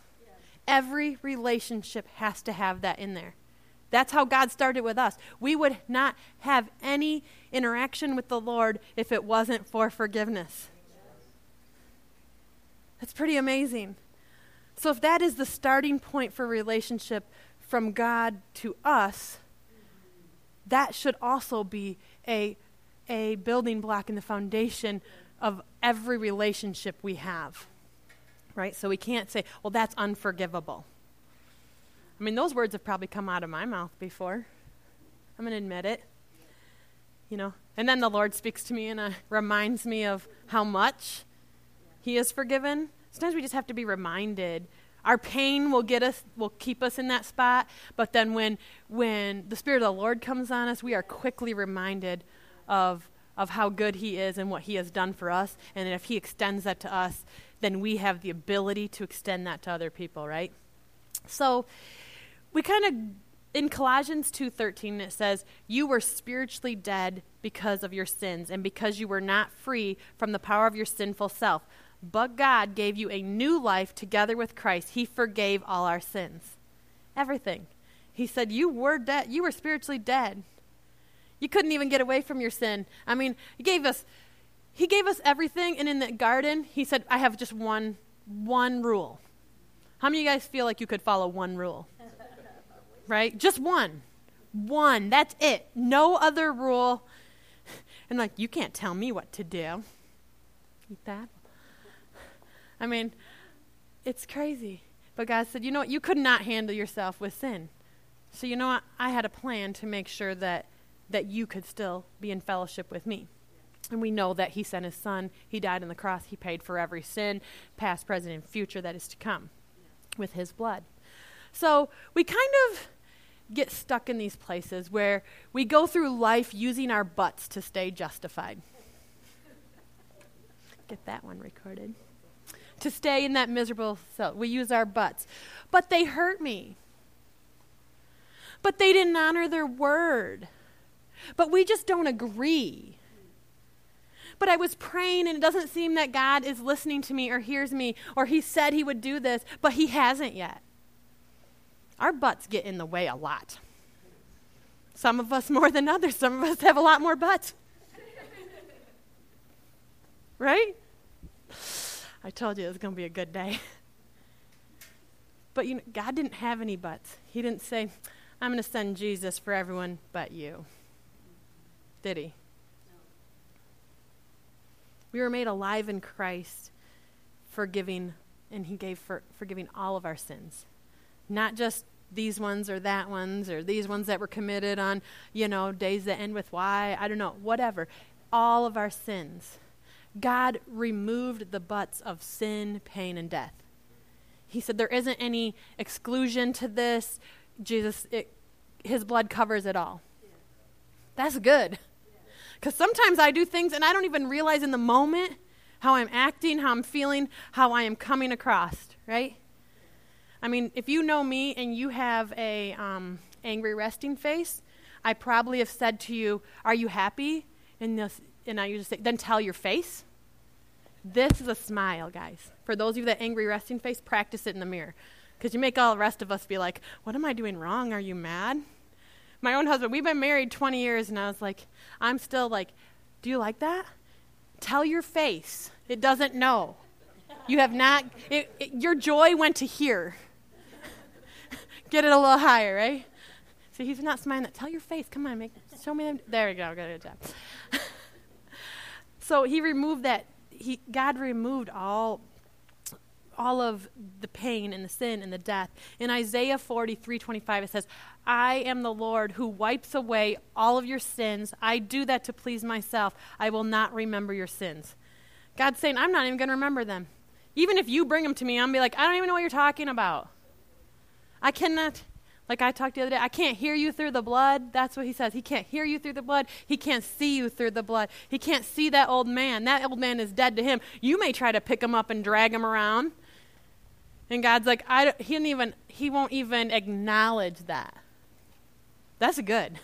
Every 0.67 1.19
relationship 1.21 2.07
has 2.15 2.41
to 2.43 2.53
have 2.53 2.81
that 2.81 2.99
in 2.99 3.15
there. 3.15 3.35
That's 3.91 4.13
how 4.13 4.25
God 4.25 4.51
started 4.51 4.83
with 4.83 4.97
us. 4.97 5.19
We 5.39 5.55
would 5.55 5.77
not 5.87 6.17
have 6.39 6.71
any 6.81 7.25
interaction 7.53 8.17
with 8.17 8.29
the 8.29 8.41
Lord 8.41 8.81
if 8.97 9.13
it 9.13 9.25
wasn't 9.25 9.67
for 9.67 9.91
forgiveness. 9.91 10.69
That's 13.01 13.13
pretty 13.13 13.37
amazing. 13.37 13.97
So, 14.77 14.91
if 14.91 15.01
that 15.01 15.21
is 15.23 15.35
the 15.35 15.47
starting 15.47 15.99
point 15.99 16.33
for 16.33 16.47
relationship 16.47 17.25
from 17.61 17.93
God 17.93 18.41
to 18.55 18.77
us, 18.85 19.39
that 20.67 20.95
should 20.95 21.17
also 21.21 21.65
be 21.65 21.99
a, 22.27 22.57
a 23.09 23.37
building 23.37 23.81
block 23.81 24.09
in 24.09 24.15
the 24.15 24.23
foundation 24.23 25.03
of 25.41 25.61
every 25.83 26.17
relationship 26.17 26.97
we 27.03 27.17
have. 27.17 27.67
Right? 28.55 28.77
So 28.77 28.89
we 28.89 28.97
can't 28.97 29.31
say, 29.31 29.45
well, 29.63 29.71
that's 29.71 29.95
unforgivable. 29.97 30.85
I 32.21 32.25
mean, 32.25 32.35
those 32.35 32.55
words 32.55 32.73
have 32.73 32.85
probably 32.85 33.09
come 33.09 33.29
out 33.29 33.43
of 33.43 33.51
my 33.51 33.65
mouth 33.65 33.91
before. 33.99 34.47
I'm 35.39 35.45
going 35.45 35.53
to 35.53 35.57
admit 35.57 35.85
it. 35.85 36.05
You 37.33 37.39
know, 37.39 37.55
and 37.79 37.89
then 37.89 38.01
the 38.01 38.11
Lord 38.11 38.35
speaks 38.35 38.63
to 38.65 38.75
me 38.75 38.89
and 38.89 39.01
uh, 39.01 39.11
reminds 39.31 39.87
me 39.87 40.05
of 40.05 40.29
how 40.49 40.65
much 40.65 41.25
He 42.03 42.19
is 42.19 42.31
forgiven. 42.31 42.91
Sometimes 43.11 43.35
we 43.35 43.41
just 43.41 43.55
have 43.55 43.67
to 43.69 43.73
be 43.73 43.87
reminded. 43.87 44.69
Our 45.03 45.17
pain 45.17 45.71
will 45.71 45.83
get 45.83 46.03
us, 46.03 46.25
will 46.37 46.51
keep 46.51 46.83
us 46.83 46.99
in 46.99 47.09
that 47.09 47.25
spot. 47.25 47.71
But 47.97 48.13
then 48.13 48.35
when 48.35 48.59
when 48.87 49.47
the 49.49 49.57
Spirit 49.57 49.79
of 49.79 49.85
the 49.85 49.99
Lord 49.99 50.21
comes 50.21 50.51
on 50.51 50.69
us, 50.69 50.83
we 50.83 50.93
are 50.93 51.03
quickly 51.03 51.55
reminded 51.55 52.23
of 52.69 53.09
of 53.35 53.49
how 53.49 53.71
good 53.71 53.97
He 53.97 54.19
is 54.19 54.37
and 54.37 54.51
what 54.51 54.65
He 54.65 54.75
has 54.75 54.91
done 54.91 55.15
for 55.15 55.31
us. 55.31 55.57
And 55.75 55.89
if 55.89 56.05
He 56.05 56.17
extends 56.19 56.65
that 56.65 56.81
to 56.81 56.95
us, 56.95 57.25
then 57.63 57.81
we 57.81 57.97
have 57.97 58.21
the 58.21 58.29
ability 58.29 58.89
to 58.89 59.05
extend 59.05 59.47
that 59.47 59.63
to 59.63 59.71
other 59.71 59.89
people, 59.89 60.29
right? 60.29 60.53
So 61.27 61.65
we 62.53 62.61
kind 62.61 62.85
of 62.85 62.95
in 63.55 63.69
Colossians 63.69 64.31
2:13 64.31 65.01
it 65.01 65.13
says, 65.13 65.45
"You 65.67 65.87
were 65.87 66.01
spiritually 66.01 66.75
dead 66.75 67.23
because 67.43 67.83
of 67.83 67.93
your 67.93 68.07
sins 68.07 68.51
and 68.51 68.63
because 68.63 68.99
you 68.99 69.07
were 69.07 69.21
not 69.21 69.53
free 69.53 69.99
from 70.17 70.33
the 70.33 70.39
power 70.39 70.67
of 70.67 70.77
your 70.77 70.87
sinful 70.87 71.29
self. 71.29 71.67
But 72.03 72.37
God 72.37 72.75
gave 72.75 72.97
you 72.97 73.11
a 73.11 73.23
new 73.23 73.61
life 73.61 73.95
together 73.95 74.37
with 74.37 74.57
Christ. 74.57 74.91
He 74.91 75.05
forgave 75.05 75.63
all 75.67 75.87
our 75.87 76.01
sins." 76.01 76.57
Everything. 77.15 77.67
He 78.13 78.27
said, 78.27 78.51
"You 78.51 78.69
were 78.69 78.99
dead. 78.99 79.31
You 79.31 79.43
were 79.43 79.51
spiritually 79.51 79.99
dead. 79.99 80.45
You 81.39 81.49
couldn't 81.49 81.73
even 81.73 81.89
get 81.89 82.01
away 82.01 82.21
from 82.21 82.41
your 82.41 82.51
sin. 82.51 82.87
I 83.07 83.15
mean, 83.15 83.37
he 83.57 83.63
gave 83.63 83.85
us 83.85 84.05
he 84.75 84.87
gave 84.87 85.07
us 85.07 85.21
everything 85.23 85.79
and 85.79 85.87
in 85.87 85.99
the 85.99 86.11
garden, 86.11 86.65
he 86.65 86.85
said, 86.85 87.05
"I 87.11 87.19
have 87.19 87.37
just 87.37 87.53
one 87.53 87.99
one 88.27 88.83
rule." 88.83 89.21
How 89.99 90.09
many 90.09 90.21
of 90.21 90.25
you 90.25 90.31
guys 90.31 90.47
feel 90.47 90.65
like 90.65 90.81
you 90.81 90.87
could 90.87 91.03
follow 91.03 91.29
one 91.29 91.57
rule? 91.57 91.87
Right? 93.07 93.37
Just 93.37 93.59
one. 93.59 94.03
One. 94.53 95.11
That's 95.11 95.35
it. 95.41 95.69
No 95.75 96.17
other 96.17 96.53
rule. 96.53 97.07
And 98.11 98.19
like, 98.19 98.33
you 98.37 98.47
can't 98.47 98.75
tell 98.75 98.93
me 98.93 99.11
what 99.11 99.33
to 99.33 99.43
do. 99.43 99.85
Eat 100.91 101.03
that. 101.07 101.31
I 102.79 102.87
mean, 102.87 103.15
it's 104.05 104.27
crazy. 104.27 104.83
But 105.17 105.29
God 105.29 105.47
said, 105.47 105.65
you 105.65 105.71
know 105.71 105.79
what? 105.79 105.89
You 105.89 105.99
could 105.99 106.19
not 106.19 106.43
handle 106.43 106.77
yourself 106.77 107.21
with 107.21 107.33
sin. 107.33 107.71
So 108.31 108.47
you 108.47 108.57
know 108.57 108.67
what? 108.67 108.83
I 108.99 109.11
had 109.11 109.25
a 109.25 109.31
plan 109.31 109.73
to 109.75 109.87
make 109.87 110.09
sure 110.09 110.35
that 110.35 110.67
that 111.11 111.27
you 111.27 111.47
could 111.47 111.65
still 111.65 112.07
be 112.21 112.31
in 112.31 112.41
fellowship 112.41 112.91
with 112.91 113.07
me. 113.07 113.29
And 113.91 114.01
we 114.01 114.11
know 114.11 114.33
that 114.35 114.51
he 114.51 114.63
sent 114.63 114.85
his 114.85 114.95
son. 114.95 115.31
He 115.47 115.61
died 115.61 115.83
on 115.83 115.89
the 115.89 115.95
cross. 115.95 116.25
He 116.27 116.37
paid 116.37 116.63
for 116.63 116.79
every 116.79 117.03
sin, 117.03 117.41
past, 117.77 118.07
present, 118.07 118.35
and 118.35 118.45
future 118.45 118.81
that 118.81 118.97
is 118.97 119.07
to 119.09 119.17
come 119.17 119.51
with 120.17 120.33
his 120.33 120.53
blood. 120.53 120.85
So 121.53 121.91
we 122.15 122.25
kind 122.25 122.39
of 122.71 122.89
get 123.55 123.71
stuck 123.71 124.09
in 124.09 124.19
these 124.19 124.37
places 124.37 124.91
where 124.91 125.23
we 125.53 125.65
go 125.65 125.87
through 125.87 126.17
life 126.19 126.55
using 126.55 126.91
our 126.91 127.05
butts 127.05 127.49
to 127.49 127.63
stay 127.63 127.91
justified. 127.91 128.61
Get 130.89 131.05
that 131.07 131.25
one 131.25 131.39
recorded. 131.39 131.95
To 132.81 132.91
stay 132.91 133.25
in 133.25 133.33
that 133.35 133.49
miserable 133.49 133.99
cell. 134.17 134.35
We 134.35 134.49
use 134.49 134.71
our 134.71 134.85
butts. 134.85 135.27
But 135.71 135.89
they 135.89 136.05
hurt 136.05 136.41
me. 136.41 136.77
But 138.63 138.79
they 138.79 138.93
didn't 138.93 139.17
honor 139.17 139.49
their 139.49 139.67
word. 139.67 140.49
But 141.37 141.51
we 141.51 141.65
just 141.65 141.87
don't 141.87 142.07
agree. 142.07 142.99
But 144.39 144.49
I 144.49 144.57
was 144.57 144.75
praying 144.75 145.29
and 145.29 145.39
it 145.39 145.41
doesn't 145.41 145.69
seem 145.69 145.95
that 145.95 146.13
God 146.13 146.45
is 146.45 146.61
listening 146.61 147.01
to 147.03 147.15
me 147.15 147.31
or 147.31 147.39
hears 147.39 147.73
me 147.73 147.95
or 148.17 148.27
He 148.27 148.41
said 148.41 148.73
He 148.73 148.85
would 148.85 149.01
do 149.01 149.21
this, 149.21 149.45
but 149.61 149.75
He 149.75 149.87
hasn't 149.87 150.35
yet. 150.35 150.63
Our 152.03 152.13
butts 152.13 152.49
get 152.49 152.65
in 152.65 152.79
the 152.79 152.85
way 152.85 153.07
a 153.07 153.15
lot. 153.15 153.61
Some 154.93 155.21
of 155.21 155.33
us 155.33 155.49
more 155.49 155.71
than 155.71 155.89
others. 155.89 156.17
Some 156.17 156.43
of 156.43 156.49
us 156.49 156.61
have 156.61 156.77
a 156.77 156.81
lot 156.81 157.01
more 157.01 157.15
butts. 157.15 157.55
right? 160.39 160.75
I 162.25 162.31
told 162.31 162.59
you 162.59 162.65
it 162.65 162.69
was 162.69 162.79
going 162.79 162.93
to 162.93 162.97
be 162.97 163.05
a 163.05 163.09
good 163.09 163.33
day. 163.33 163.61
But 165.55 165.67
you 165.67 165.75
know, 165.75 165.83
God 165.93 166.15
didn't 166.15 166.33
have 166.33 166.63
any 166.63 166.77
buts. 166.77 167.19
He 167.27 167.43
didn't 167.43 167.61
say, 167.61 167.91
I'm 168.41 168.53
going 168.53 168.63
to 168.63 168.67
send 168.67 168.97
Jesus 168.97 169.39
for 169.39 169.53
everyone 169.53 169.99
but 170.11 170.33
you. 170.33 170.65
Did 172.03 172.17
he? 172.17 172.33
We 175.13 175.21
were 175.21 175.29
made 175.29 175.47
alive 175.47 175.91
in 175.91 176.01
Christ, 176.01 176.71
forgiving, 177.51 178.15
and 178.51 178.65
he 178.65 178.79
gave 178.79 178.99
for 178.99 179.23
forgiving 179.39 179.69
all 179.75 179.95
of 179.95 180.07
our 180.07 180.17
sins. 180.17 180.65
Not 181.29 181.55
just 181.55 181.85
these 182.15 182.39
ones 182.39 182.69
or 182.69 182.79
that 182.81 183.09
ones 183.09 183.49
or 183.49 183.63
these 183.63 183.89
ones 183.89 184.07
that 184.07 184.21
were 184.21 184.27
committed 184.27 184.79
on, 184.79 185.03
you 185.33 185.49
know, 185.49 185.73
days 185.73 186.05
that 186.05 186.21
end 186.21 186.35
with 186.35 186.51
Y, 186.53 186.97
I 186.99 187.09
don't 187.09 187.19
know, 187.19 187.37
whatever. 187.43 187.89
All 188.33 188.67
of 188.67 188.77
our 188.77 188.91
sins. 188.91 189.59
God 190.21 190.61
removed 190.67 191.53
the 191.53 191.61
butts 191.61 192.01
of 192.01 192.23
sin, 192.23 192.81
pain, 192.85 193.17
and 193.17 193.31
death. 193.31 193.55
He 194.47 194.61
said 194.61 194.77
there 194.77 194.89
isn't 194.89 195.17
any 195.19 195.55
exclusion 195.79 196.53
to 196.55 196.69
this. 196.69 197.19
Jesus, 197.63 198.07
it, 198.11 198.31
his 198.85 199.05
blood 199.05 199.31
covers 199.31 199.65
it 199.65 199.77
all. 199.77 200.03
That's 201.17 201.39
good. 201.39 201.79
Because 202.55 202.75
sometimes 202.75 203.19
I 203.19 203.31
do 203.31 203.45
things 203.45 203.73
and 203.73 203.85
I 203.85 203.93
don't 203.93 204.05
even 204.05 204.29
realize 204.29 204.63
in 204.63 204.71
the 204.71 204.79
moment 204.79 205.37
how 205.81 205.95
I'm 205.95 206.09
acting, 206.13 206.59
how 206.59 206.71
I'm 206.71 206.83
feeling, 206.83 207.29
how 207.53 207.73
I 207.73 207.83
am 207.83 207.97
coming 207.97 208.31
across, 208.31 208.89
right? 209.07 209.37
I 210.43 210.49
mean, 210.49 210.73
if 210.75 210.89
you 210.89 211.03
know 211.03 211.23
me 211.23 211.55
and 211.55 211.75
you 211.77 211.91
have 211.91 212.33
a 212.37 212.73
um, 212.75 213.21
angry 213.45 213.75
resting 213.75 214.17
face, 214.17 214.61
I 215.05 215.15
probably 215.15 215.61
have 215.61 215.69
said 215.69 216.01
to 216.01 216.15
you, 216.15 216.43
"Are 216.65 216.75
you 216.75 216.89
happy?" 216.89 217.47
And 217.81 217.99
this, 217.99 218.21
and 218.47 218.61
I 218.61 218.67
usually 218.67 218.85
say, 218.85 218.99
"Then 219.01 219.17
tell 219.17 219.41
your 219.41 219.55
face." 219.55 220.05
This 221.05 221.41
is 221.41 221.49
a 221.49 221.55
smile, 221.55 222.11
guys. 222.11 222.51
For 222.65 222.77
those 222.77 222.93
of 222.93 222.99
you 222.99 223.05
that 223.07 223.21
angry 223.21 223.47
resting 223.47 223.79
face, 223.79 224.01
practice 224.01 224.47
it 224.47 224.55
in 224.55 224.61
the 224.61 224.67
mirror, 224.67 224.95
because 225.39 225.55
you 225.55 225.61
make 225.61 225.79
all 225.79 225.95
the 225.95 225.99
rest 225.99 226.23
of 226.23 226.33
us 226.33 226.45
be 226.45 226.59
like, 226.59 226.81
"What 227.05 227.15
am 227.15 227.25
I 227.25 227.33
doing 227.33 227.57
wrong? 227.57 227.93
Are 227.93 228.01
you 228.01 228.15
mad?" 228.15 228.63
My 229.41 229.55
own 229.55 229.67
husband, 229.67 229.91
we've 229.91 230.05
been 230.05 230.21
married 230.21 230.53
20 230.53 230.81
years, 230.81 231.09
and 231.09 231.19
I 231.19 231.27
was 231.27 231.43
like, 231.43 231.67
I'm 232.01 232.19
still 232.19 232.49
like, 232.49 232.69
"Do 233.23 233.31
you 233.31 233.39
like 233.39 233.59
that?" 233.61 233.87
Tell 234.61 234.85
your 234.85 235.03
face. 235.03 235.73
It 235.89 236.01
doesn't 236.01 236.35
know. 236.35 236.77
You 237.49 237.59
have 237.59 237.73
not. 237.73 238.05
It, 238.31 238.55
it, 238.61 238.75
your 238.75 238.95
joy 238.95 239.35
went 239.37 239.57
to 239.57 239.67
here. 239.67 240.17
Get 241.93 242.07
it 242.07 242.11
a 242.11 242.19
little 242.19 242.39
higher, 242.39 242.75
right? 242.75 243.05
See, 243.73 243.85
he's 243.85 244.01
not 244.01 244.19
smiling. 244.19 244.45
That. 244.45 244.55
Tell 244.55 244.71
your 244.71 244.81
face. 244.81 245.05
Come 245.11 245.27
on, 245.27 245.39
make 245.39 245.53
show 245.85 245.93
me 245.93 246.05
them. 246.05 246.21
There 246.27 246.49
we 246.49 246.55
go. 246.55 246.75
Good 246.75 247.03
job. 247.03 247.19
so 249.21 249.45
he 249.45 249.61
removed 249.61 250.03
that. 250.05 250.25
He 250.49 250.81
God 250.91 251.19
removed 251.19 251.69
all 251.69 252.23
all 253.37 253.61
of 253.61 253.91
the 254.21 254.29
pain 254.29 254.73
and 254.73 254.83
the 254.83 254.89
sin 254.89 255.21
and 255.21 255.31
the 255.31 255.37
death. 255.37 255.69
In 256.01 256.09
Isaiah 256.09 256.57
43 256.57 257.19
25, 257.19 257.65
it 257.65 257.69
says, 257.69 257.87
I 258.27 258.55
am 258.55 258.83
the 258.83 258.95
Lord 258.95 259.33
who 259.33 259.47
wipes 259.47 259.95
away 259.95 260.39
all 260.57 260.79
of 260.79 260.87
your 260.87 260.99
sins. 260.99 261.53
I 261.61 261.79
do 261.79 262.07
that 262.07 262.25
to 262.25 262.33
please 262.33 262.65
myself. 262.65 263.15
I 263.39 263.51
will 263.51 263.65
not 263.65 263.93
remember 263.93 264.33
your 264.33 264.47
sins. 264.47 264.97
God's 265.59 265.79
saying, 265.79 265.99
I'm 265.99 266.11
not 266.11 266.25
even 266.25 266.39
going 266.39 266.49
to 266.49 266.55
remember 266.55 266.87
them. 266.87 267.09
Even 267.55 267.77
if 267.77 267.87
you 267.87 268.07
bring 268.07 268.23
them 268.23 268.35
to 268.37 268.47
me, 268.47 268.59
I'm 268.59 268.73
going 268.73 268.73
to 268.73 268.77
be 268.79 268.81
like, 268.81 268.99
I 268.99 269.03
don't 269.05 269.17
even 269.17 269.27
know 269.27 269.35
what 269.35 269.41
you're 269.41 269.51
talking 269.51 269.89
about. 269.89 270.31
I 271.43 271.51
cannot, 271.51 272.03
like 272.49 272.63
I 272.63 272.71
talked 272.71 272.95
the 272.95 273.03
other 273.03 273.11
day, 273.11 273.19
I 273.19 273.29
can't 273.29 273.57
hear 273.57 273.75
you 273.75 273.91
through 273.91 274.13
the 274.13 274.23
blood. 274.23 274.73
That's 274.73 274.97
what 274.97 275.05
he 275.05 275.13
says. 275.13 275.33
He 275.33 275.43
can't 275.43 275.67
hear 275.67 275.85
you 275.85 275.99
through 275.99 276.13
the 276.13 276.23
blood. 276.23 276.47
He 276.65 276.77
can't 276.77 277.03
see 277.03 277.37
you 277.37 277.49
through 277.49 277.73
the 277.73 277.83
blood. 277.83 278.09
He 278.29 278.39
can't 278.39 278.65
see 278.65 278.89
that 278.91 279.09
old 279.09 279.27
man. 279.27 279.65
That 279.65 279.85
old 279.85 279.99
man 279.99 280.21
is 280.21 280.31
dead 280.33 280.57
to 280.57 280.63
him. 280.63 280.81
You 281.01 281.19
may 281.19 281.33
try 281.33 281.51
to 281.51 281.61
pick 281.61 281.83
him 281.83 281.95
up 281.95 282.11
and 282.11 282.23
drag 282.23 282.55
him 282.55 282.65
around. 282.65 283.13
And 284.31 284.43
God's 284.43 284.67
like, 284.67 284.85
I, 284.89 285.13
he 285.19 285.35
didn't 285.35 285.47
even, 285.47 285.75
he 285.89 286.09
won't 286.09 286.33
even 286.33 286.71
acknowledge 286.71 287.67
that. 287.67 287.97
That's 289.19 289.41
good. 289.41 289.79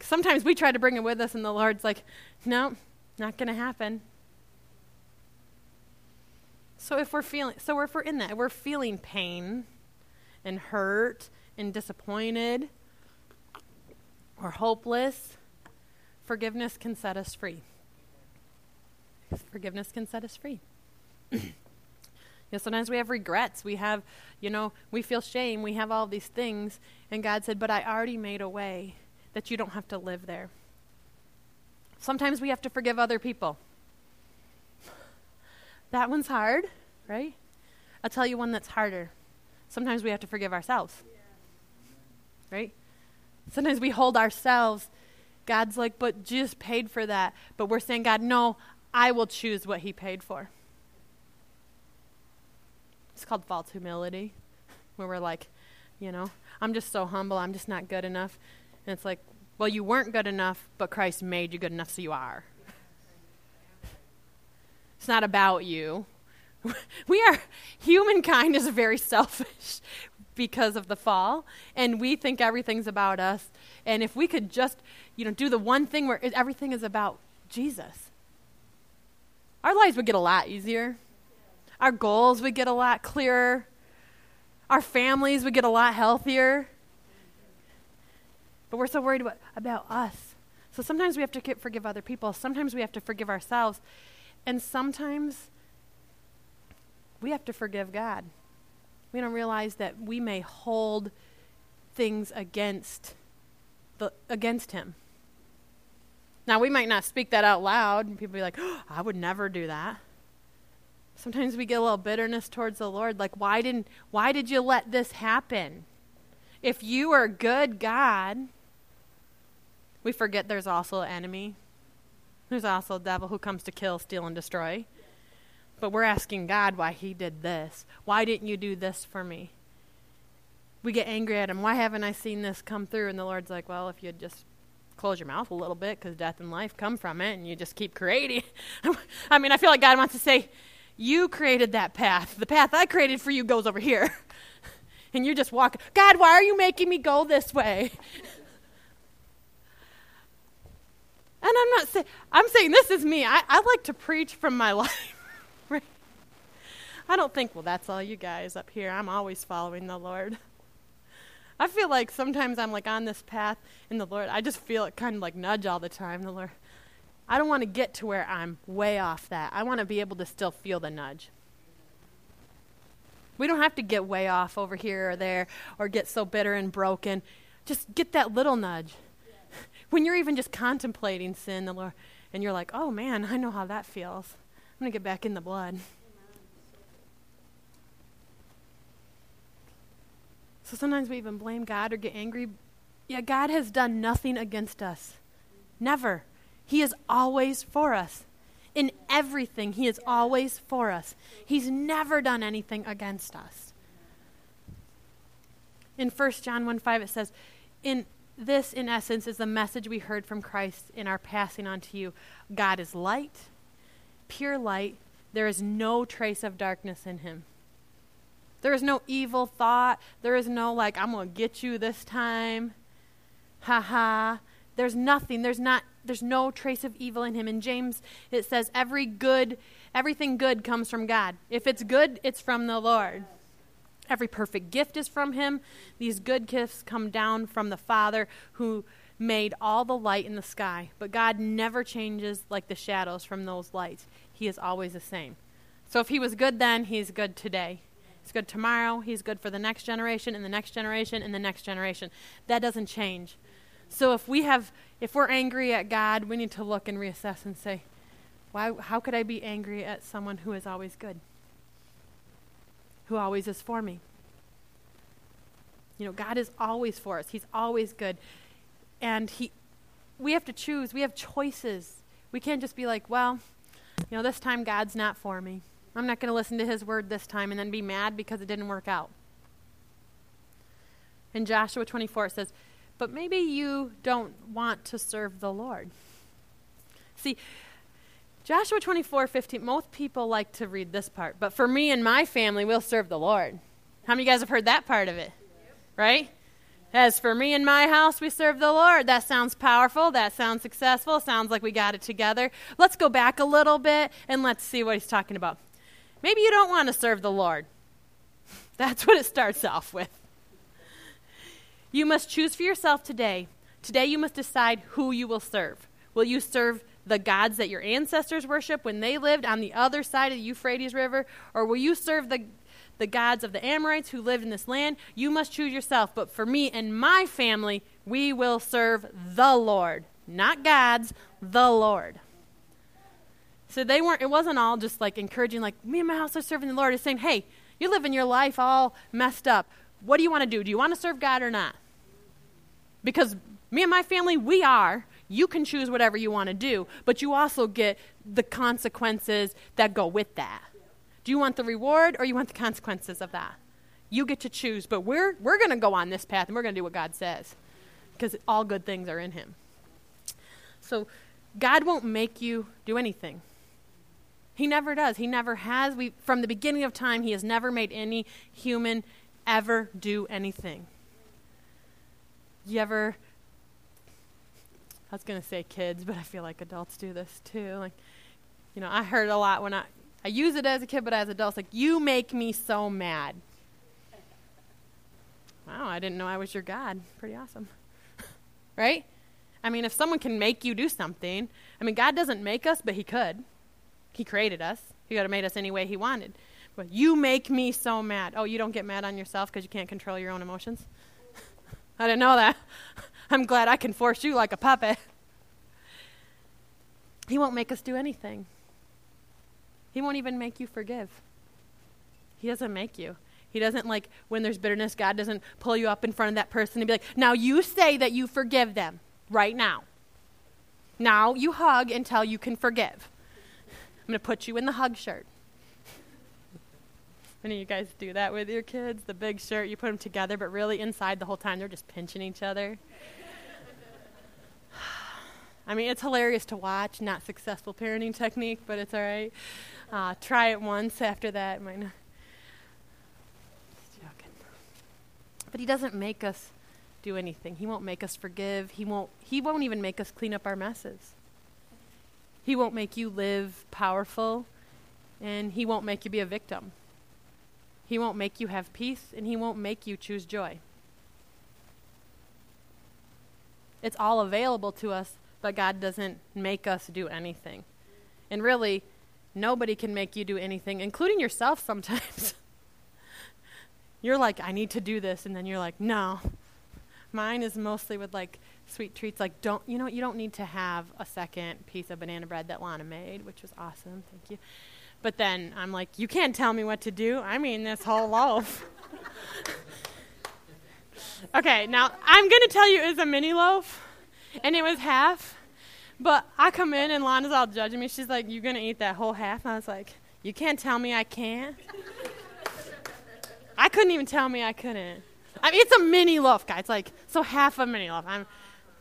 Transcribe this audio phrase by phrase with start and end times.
[0.00, 2.04] Sometimes we try to bring it with us, and the Lord's like,
[2.44, 2.76] no,
[3.18, 4.00] not going to happen.
[6.78, 9.64] So if we're feeling so if we're in that, we're feeling pain
[10.44, 12.68] and hurt and disappointed
[14.42, 15.36] or hopeless,
[16.24, 17.62] forgiveness can set us free.
[19.50, 20.60] Forgiveness can set us free.
[21.30, 21.40] you
[22.52, 23.64] know, sometimes we have regrets.
[23.64, 24.02] We have,
[24.40, 25.62] you know, we feel shame.
[25.62, 26.78] We have all these things.
[27.10, 28.96] And God said, But I already made a way
[29.32, 30.50] that you don't have to live there.
[31.98, 33.56] Sometimes we have to forgive other people.
[35.90, 36.66] That one's hard,
[37.08, 37.34] right?
[38.02, 39.10] I'll tell you one that's harder.
[39.74, 41.02] Sometimes we have to forgive ourselves.
[42.48, 42.72] Right?
[43.50, 44.88] Sometimes we hold ourselves.
[45.46, 47.34] God's like, but Jesus paid for that.
[47.56, 48.56] But we're saying, God, no,
[48.94, 50.48] I will choose what he paid for.
[53.14, 54.32] It's called false humility,
[54.94, 55.48] where we're like,
[55.98, 58.38] you know, I'm just so humble, I'm just not good enough.
[58.86, 59.18] And it's like,
[59.58, 62.44] well, you weren't good enough, but Christ made you good enough, so you are.
[64.98, 66.06] It's not about you.
[67.08, 67.38] We are,
[67.78, 69.80] humankind is very selfish
[70.34, 71.44] because of the fall,
[71.76, 73.48] and we think everything's about us.
[73.86, 74.78] And if we could just,
[75.16, 77.18] you know, do the one thing where everything is about
[77.48, 78.10] Jesus,
[79.62, 80.96] our lives would get a lot easier.
[81.80, 83.66] Our goals would get a lot clearer.
[84.70, 86.68] Our families would get a lot healthier.
[88.70, 90.34] But we're so worried about, about us.
[90.72, 92.32] So sometimes we have to forgive other people.
[92.32, 93.80] Sometimes we have to forgive ourselves.
[94.44, 95.48] And sometimes
[97.24, 98.22] we have to forgive God.
[99.10, 101.10] We don't realize that we may hold
[101.94, 103.14] things against
[103.96, 104.94] the against him.
[106.46, 109.16] Now we might not speak that out loud and people be like, oh, "I would
[109.16, 110.00] never do that."
[111.16, 114.60] Sometimes we get a little bitterness towards the Lord like, "Why didn't why did you
[114.60, 115.86] let this happen?"
[116.60, 118.48] If you are good God,
[120.02, 121.54] we forget there's also an enemy.
[122.50, 124.84] There's also a devil who comes to kill, steal, and destroy.
[125.80, 127.84] But we're asking God why he did this.
[128.04, 129.50] Why didn't you do this for me?
[130.82, 131.62] We get angry at him.
[131.62, 133.08] Why haven't I seen this come through?
[133.08, 134.44] And the Lord's like, well, if you'd just
[134.96, 137.56] close your mouth a little bit because death and life come from it and you
[137.56, 138.42] just keep creating.
[139.30, 140.48] I mean, I feel like God wants to say,
[140.96, 142.36] you created that path.
[142.36, 144.14] The path I created for you goes over here.
[145.14, 145.80] and you're just walking.
[145.94, 147.90] God, why are you making me go this way?
[151.46, 153.22] And I'm not saying, I'm saying this is me.
[153.22, 155.13] I, I like to preach from my life.
[157.08, 158.90] I don't think, well, that's all you guys up here.
[158.90, 160.38] I'm always following the Lord.
[161.60, 163.58] I feel like sometimes I'm like on this path
[163.90, 164.28] in the Lord.
[164.28, 166.22] I just feel it kind of like nudge all the time.
[166.22, 166.50] The Lord,
[167.28, 169.52] I don't want to get to where I'm way off that.
[169.52, 171.28] I want to be able to still feel the nudge.
[173.36, 175.46] We don't have to get way off over here or there
[175.78, 177.22] or get so bitter and broken.
[177.66, 178.94] Just get that little nudge
[179.90, 181.92] when you're even just contemplating sin, the Lord,
[182.32, 184.36] and you're like, oh man, I know how that feels.
[184.74, 185.78] I'm going to get back in the blood.
[190.64, 192.48] So sometimes we even blame God or get angry.
[193.06, 195.14] Yeah, God has done nothing against us.
[195.78, 196.24] Never.
[196.64, 198.24] He is always for us.
[198.74, 201.14] In everything, He is always for us.
[201.44, 203.72] He's never done anything against us.
[205.96, 207.30] In 1 John 1 5, it says,
[207.82, 208.06] In
[208.36, 211.96] this, in essence, is the message we heard from Christ in our passing on to
[211.96, 212.12] you.
[212.52, 213.36] God is light,
[214.26, 214.96] pure light.
[215.32, 217.44] There is no trace of darkness in him.
[218.64, 220.00] There is no evil thought.
[220.22, 222.72] There is no, like, I'm going to get you this time.
[223.60, 224.40] Ha ha.
[224.76, 225.42] There's nothing.
[225.42, 225.82] There's not.
[226.02, 227.46] There's no trace of evil in him.
[227.46, 229.58] In James, it says every good,
[229.94, 231.36] everything good comes from God.
[231.50, 233.26] If it's good, it's from the Lord.
[234.08, 235.60] Every perfect gift is from him.
[235.98, 238.86] These good gifts come down from the Father who
[239.18, 240.88] made all the light in the sky.
[240.98, 244.06] But God never changes like the shadows from those lights.
[244.32, 245.36] He is always the same.
[245.86, 247.82] So if he was good then, he's good today.
[248.24, 249.00] He's good tomorrow.
[249.00, 252.10] He's good for the next generation and the next generation and the next generation.
[252.48, 253.36] That doesn't change.
[253.88, 257.44] So if we have if we're angry at God, we need to look and reassess
[257.44, 257.82] and say,
[258.50, 261.20] why how could I be angry at someone who is always good?
[263.06, 264.00] who always is for me.
[265.98, 267.28] You know, God is always for us.
[267.30, 268.16] He's always good.
[269.00, 269.52] And he
[270.18, 270.94] we have to choose.
[270.94, 272.02] We have choices.
[272.32, 273.38] We can't just be like, well,
[274.10, 275.62] you know, this time God's not for me.
[275.96, 278.40] I'm not going to listen to his word this time and then be mad because
[278.40, 279.10] it didn't work out.
[281.32, 282.52] In Joshua 24 it says,
[282.98, 285.90] "But maybe you don't want to serve the Lord."
[287.16, 287.36] See,
[288.44, 289.64] Joshua 24, 15.
[289.64, 293.08] Most people like to read this part, but for me and my family, we'll serve
[293.08, 293.58] the Lord.
[294.06, 295.32] How many of you guys have heard that part of it?
[295.96, 296.30] Right?
[296.92, 299.06] As for me and my house, we serve the Lord.
[299.06, 300.10] That sounds powerful.
[300.10, 301.18] That sounds successful.
[301.20, 302.50] Sounds like we got it together.
[302.76, 305.58] Let's go back a little bit and let's see what he's talking about.
[306.24, 307.66] Maybe you don't want to serve the Lord.
[308.78, 310.08] That's what it starts off with.
[311.92, 313.46] You must choose for yourself today.
[313.82, 315.86] Today, you must decide who you will serve.
[316.14, 320.02] Will you serve the gods that your ancestors worshiped when they lived on the other
[320.02, 321.26] side of the Euphrates River?
[321.52, 322.44] Or will you serve the,
[322.96, 324.96] the gods of the Amorites who lived in this land?
[325.14, 326.14] You must choose yourself.
[326.14, 330.06] But for me and my family, we will serve the Lord.
[330.26, 331.12] Not gods,
[331.42, 332.18] the Lord.
[333.68, 336.42] So they weren't, it wasn't all just like encouraging, like, me and my house are
[336.42, 336.94] serving the Lord.
[336.94, 337.44] It's saying, hey,
[337.80, 339.66] you're living your life all messed up.
[340.00, 340.62] What do you want to do?
[340.62, 341.74] Do you want to serve God or not?
[343.02, 343.36] Because
[343.70, 345.06] me and my family, we are.
[345.28, 347.98] You can choose whatever you want to do, but you also get
[348.30, 350.62] the consequences that go with that.
[351.24, 353.54] Do you want the reward or you want the consequences of that?
[354.10, 356.62] You get to choose, but we're we're going to go on this path and we're
[356.62, 357.56] going to do what God says
[358.12, 359.54] because all good things are in him.
[360.80, 361.06] So
[361.58, 363.40] God won't make you do anything.
[364.54, 365.16] He never does.
[365.16, 365.94] He never has.
[365.94, 369.04] We from the beginning of time he has never made any human
[369.46, 370.86] ever do anything.
[372.66, 373.16] You ever
[375.14, 377.76] I was going to say kids, but I feel like adults do this too.
[377.76, 377.92] Like,
[378.74, 379.84] you know, I heard a lot when I,
[380.24, 383.36] I use it as a kid, but as adults, like, you make me so mad.
[385.68, 387.00] Wow, I didn't know I was your God.
[387.20, 387.68] Pretty awesome.
[388.76, 389.04] right?
[389.62, 391.48] I mean, if someone can make you do something,
[391.80, 393.44] I mean, God doesn't make us, but He could.
[394.16, 394.80] He created us.
[395.08, 396.32] He could have made us any way He wanted.
[396.76, 398.34] But you make me so mad.
[398.36, 400.86] Oh, you don't get mad on yourself because you can't control your own emotions?
[401.98, 402.56] I didn't know that.
[403.30, 404.98] I'm glad I can force you like a puppet.
[407.28, 408.46] He won't make us do anything.
[409.92, 411.08] He won't even make you forgive.
[412.38, 413.16] He doesn't make you.
[413.50, 416.50] He doesn't like when there's bitterness, God doesn't pull you up in front of that
[416.50, 418.98] person and be like, now you say that you forgive them
[419.30, 419.84] right now.
[420.98, 423.08] Now you hug until you can forgive.
[424.04, 425.24] I'm going to put you in the hug shirt.
[427.42, 429.02] Any of you guys do that with your kids?
[429.04, 431.88] The big shirt, you put them together, but really inside the whole time they're just
[431.88, 432.78] pinching each other.
[435.66, 439.32] I mean, it's hilarious to watch, not successful parenting technique, but it's all right.
[439.90, 441.62] Uh, try it once after that.
[441.62, 441.92] Might not.
[443.80, 444.32] Just joking.
[445.50, 446.50] But he doesn't make us
[447.02, 447.56] do anything.
[447.56, 448.72] He won't make us forgive.
[448.72, 451.13] He won't, he won't even make us clean up our messes.
[452.44, 454.46] He won't make you live powerful,
[455.20, 456.72] and he won't make you be a victim.
[457.86, 460.58] He won't make you have peace, and he won't make you choose joy.
[463.82, 467.64] It's all available to us but God doesn't make us do anything.
[468.30, 468.82] And really,
[469.34, 472.32] nobody can make you do anything, including yourself sometimes.
[474.00, 476.20] you're like, I need to do this, and then you're like, no.
[477.12, 480.44] Mine is mostly with like sweet treats, like don't you know you don't need to
[480.44, 484.38] have a second piece of banana bread that Lana made, which was awesome, thank you.
[485.02, 487.18] But then I'm like, you can't tell me what to do.
[487.18, 488.64] I mean this whole loaf.
[491.34, 493.82] okay, now I'm gonna tell you it's a mini loaf
[494.42, 495.36] and it was half.
[496.00, 497.88] But I come in and Lana's all judging me.
[497.88, 500.78] She's like, you're gonna eat that whole half?" And I was like, "You can't tell
[500.78, 501.56] me I can't."
[503.56, 505.02] I couldn't even tell me I couldn't.
[505.42, 506.68] I mean, it's a mini loaf, guys.
[506.68, 508.04] Like, so half a mini loaf.
[508.06, 508.26] I'm,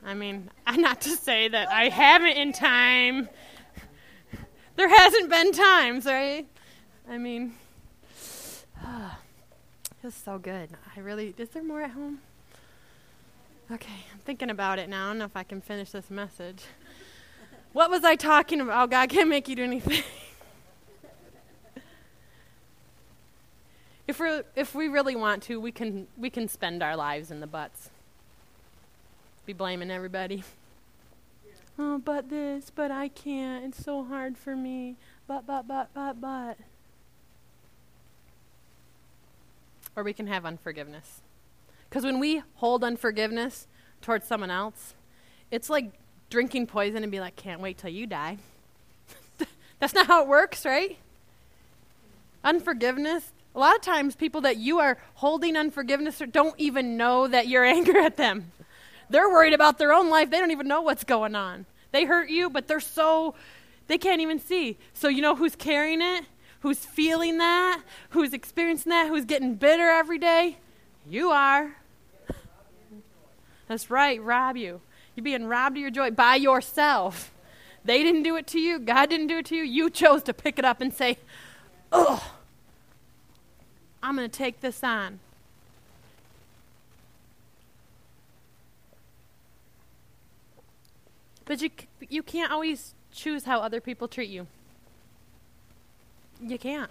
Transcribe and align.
I 0.06 0.13
mean, 0.13 0.50
not 0.76 1.02
to 1.02 1.10
say 1.10 1.48
that 1.48 1.70
I 1.70 1.89
haven't 1.89 2.38
in 2.38 2.52
time. 2.52 3.30
There 4.76 4.89
hasn't 4.89 5.30
been 5.30 5.52
times, 5.52 6.06
right? 6.06 6.48
I 7.08 7.18
mean, 7.18 7.54
it 8.84 10.04
was 10.04 10.16
so 10.16 10.38
good. 10.38 10.70
I 10.96 11.00
really. 11.00 11.34
Is 11.38 11.50
there 11.50 11.63
more 11.63 11.82
at 11.82 11.92
home? 11.92 12.20
Okay, 13.72 13.94
I'm 14.12 14.20
thinking 14.20 14.50
about 14.50 14.78
it 14.80 14.89
now. 14.89 15.06
I 15.06 15.10
don't 15.10 15.20
know 15.20 15.26
if 15.26 15.38
I 15.38 15.44
can 15.44 15.62
finish 15.62 15.92
this 15.92 16.10
message. 16.10 16.63
What 17.72 17.89
was 17.89 18.04
I 18.04 18.16
talking 18.16 18.62
about? 18.62 18.84
Oh, 18.84 18.88
God 18.88 19.10
can't 19.10 19.30
make 19.30 19.48
you 19.48 19.56
do 19.56 19.63
anything. 19.63 20.04
if 24.08 24.20
we 24.20 24.42
if 24.56 24.76
we 24.76 24.88
really 24.89 25.16
want 25.16 25.44
to, 25.44 25.60
we 25.60 25.72
can 25.72 26.08
we 26.18 26.30
can 26.30 26.48
spend 26.48 26.84
our 26.84 26.96
lives 26.96 27.32
in 27.32 27.39
the 27.39 27.48
butts. 27.48 27.89
Be 29.45 29.53
blaming 29.53 29.91
everybody. 29.91 30.43
Oh, 31.79 31.97
but 31.97 32.29
this, 32.29 32.69
but 32.69 32.91
I 32.91 33.08
can't. 33.08 33.65
It's 33.65 33.84
so 33.84 34.03
hard 34.03 34.38
for 34.38 34.56
me. 34.56 34.95
But 35.25 35.47
but 35.47 35.67
but 35.67 35.89
but 35.93 36.21
but. 36.21 36.58
Or 39.95 40.03
we 40.03 40.13
can 40.13 40.27
have 40.27 40.45
unforgiveness. 40.45 41.21
Because 41.89 42.03
when 42.03 42.19
we 42.19 42.43
hold 42.56 42.84
unforgiveness 42.84 43.67
towards 44.01 44.27
someone 44.27 44.51
else, 44.51 44.93
it's 45.49 45.69
like 45.69 45.93
drinking 46.29 46.67
poison 46.67 47.03
and 47.03 47.12
be 47.12 47.19
like, 47.19 47.36
can't 47.36 47.62
wait 47.62 47.77
till 47.77 47.91
you 47.91 48.08
die. 48.08 48.38
That's 49.79 49.93
not 49.93 50.08
how 50.08 50.21
it 50.23 50.27
works, 50.27 50.65
right? 50.65 50.97
Unforgiveness. 52.43 53.32
A 53.56 53.60
lot 53.60 53.75
of 53.75 53.82
times, 53.82 54.15
people 54.15 54.41
that 54.41 54.58
you 54.58 54.79
are 54.79 54.97
holding 55.15 55.56
unforgiveness 55.56 56.21
don't 56.32 56.60
even 56.60 56.97
know 56.97 57.27
that 57.27 57.47
you're 57.47 57.63
angry 57.77 58.03
at 58.03 58.17
them. 58.17 58.51
They're 59.13 59.30
worried 59.30 59.54
about 59.54 59.78
their 59.78 59.93
own 59.93 60.10
life. 60.10 60.32
They 60.32 60.39
don't 60.39 60.49
even 60.49 60.67
know 60.67 60.82
what's 60.82 61.04
going 61.04 61.36
on. 61.36 61.67
They 61.91 62.06
hurt 62.06 62.32
you, 62.32 62.49
but 62.49 62.67
they're 62.67 62.80
so, 62.80 63.36
they 63.86 63.99
can't 63.99 64.21
even 64.21 64.39
see. 64.39 64.80
So, 64.95 65.08
you 65.08 65.21
know 65.21 65.36
who's 65.36 65.56
carrying 65.56 66.02
it? 66.02 66.26
Who's 66.62 66.80
feeling 66.80 67.38
that? 67.38 67.84
Who's 68.10 68.34
experiencing 68.34 68.89
that? 68.89 69.10
Who's 69.10 69.26
getting 69.26 69.54
bitter 69.54 69.88
every 69.88 70.17
day? 70.17 70.58
You 71.08 71.30
are. 71.30 71.76
That's 73.67 73.91
right, 73.91 74.19
rob 74.19 74.58
you. 74.58 74.82
You're 75.15 75.23
being 75.23 75.45
robbed 75.45 75.78
of 75.78 75.82
your 75.82 75.91
joy 75.91 76.10
by 76.10 76.38
yourself. 76.38 77.32
They 77.86 78.02
didn't 78.02 78.23
do 78.23 78.36
it 78.36 78.47
to 78.47 78.60
you. 78.60 78.80
God 78.80 79.12
didn't 79.12 79.28
do 79.28 79.38
it 79.38 79.45
to 79.45 79.56
you. 79.56 79.62
You 79.62 79.91
chose 79.91 80.23
to 80.23 80.34
pick 80.34 80.58
it 80.58 80.65
up 80.65 80.82
and 80.82 80.91
say, 80.91 81.19
Oh, 81.91 82.34
I'm 84.02 84.15
going 84.15 84.28
to 84.28 84.36
take 84.36 84.62
this 84.62 84.84
on. 84.84 85.19
But 91.45 91.62
you, 91.62 91.69
you 92.10 92.23
can't 92.23 92.51
always 92.51 92.93
choose 93.12 93.45
how 93.45 93.60
other 93.60 93.82
people 93.82 94.08
treat 94.08 94.29
you. 94.29 94.47
You 96.41 96.58
can't. 96.58 96.89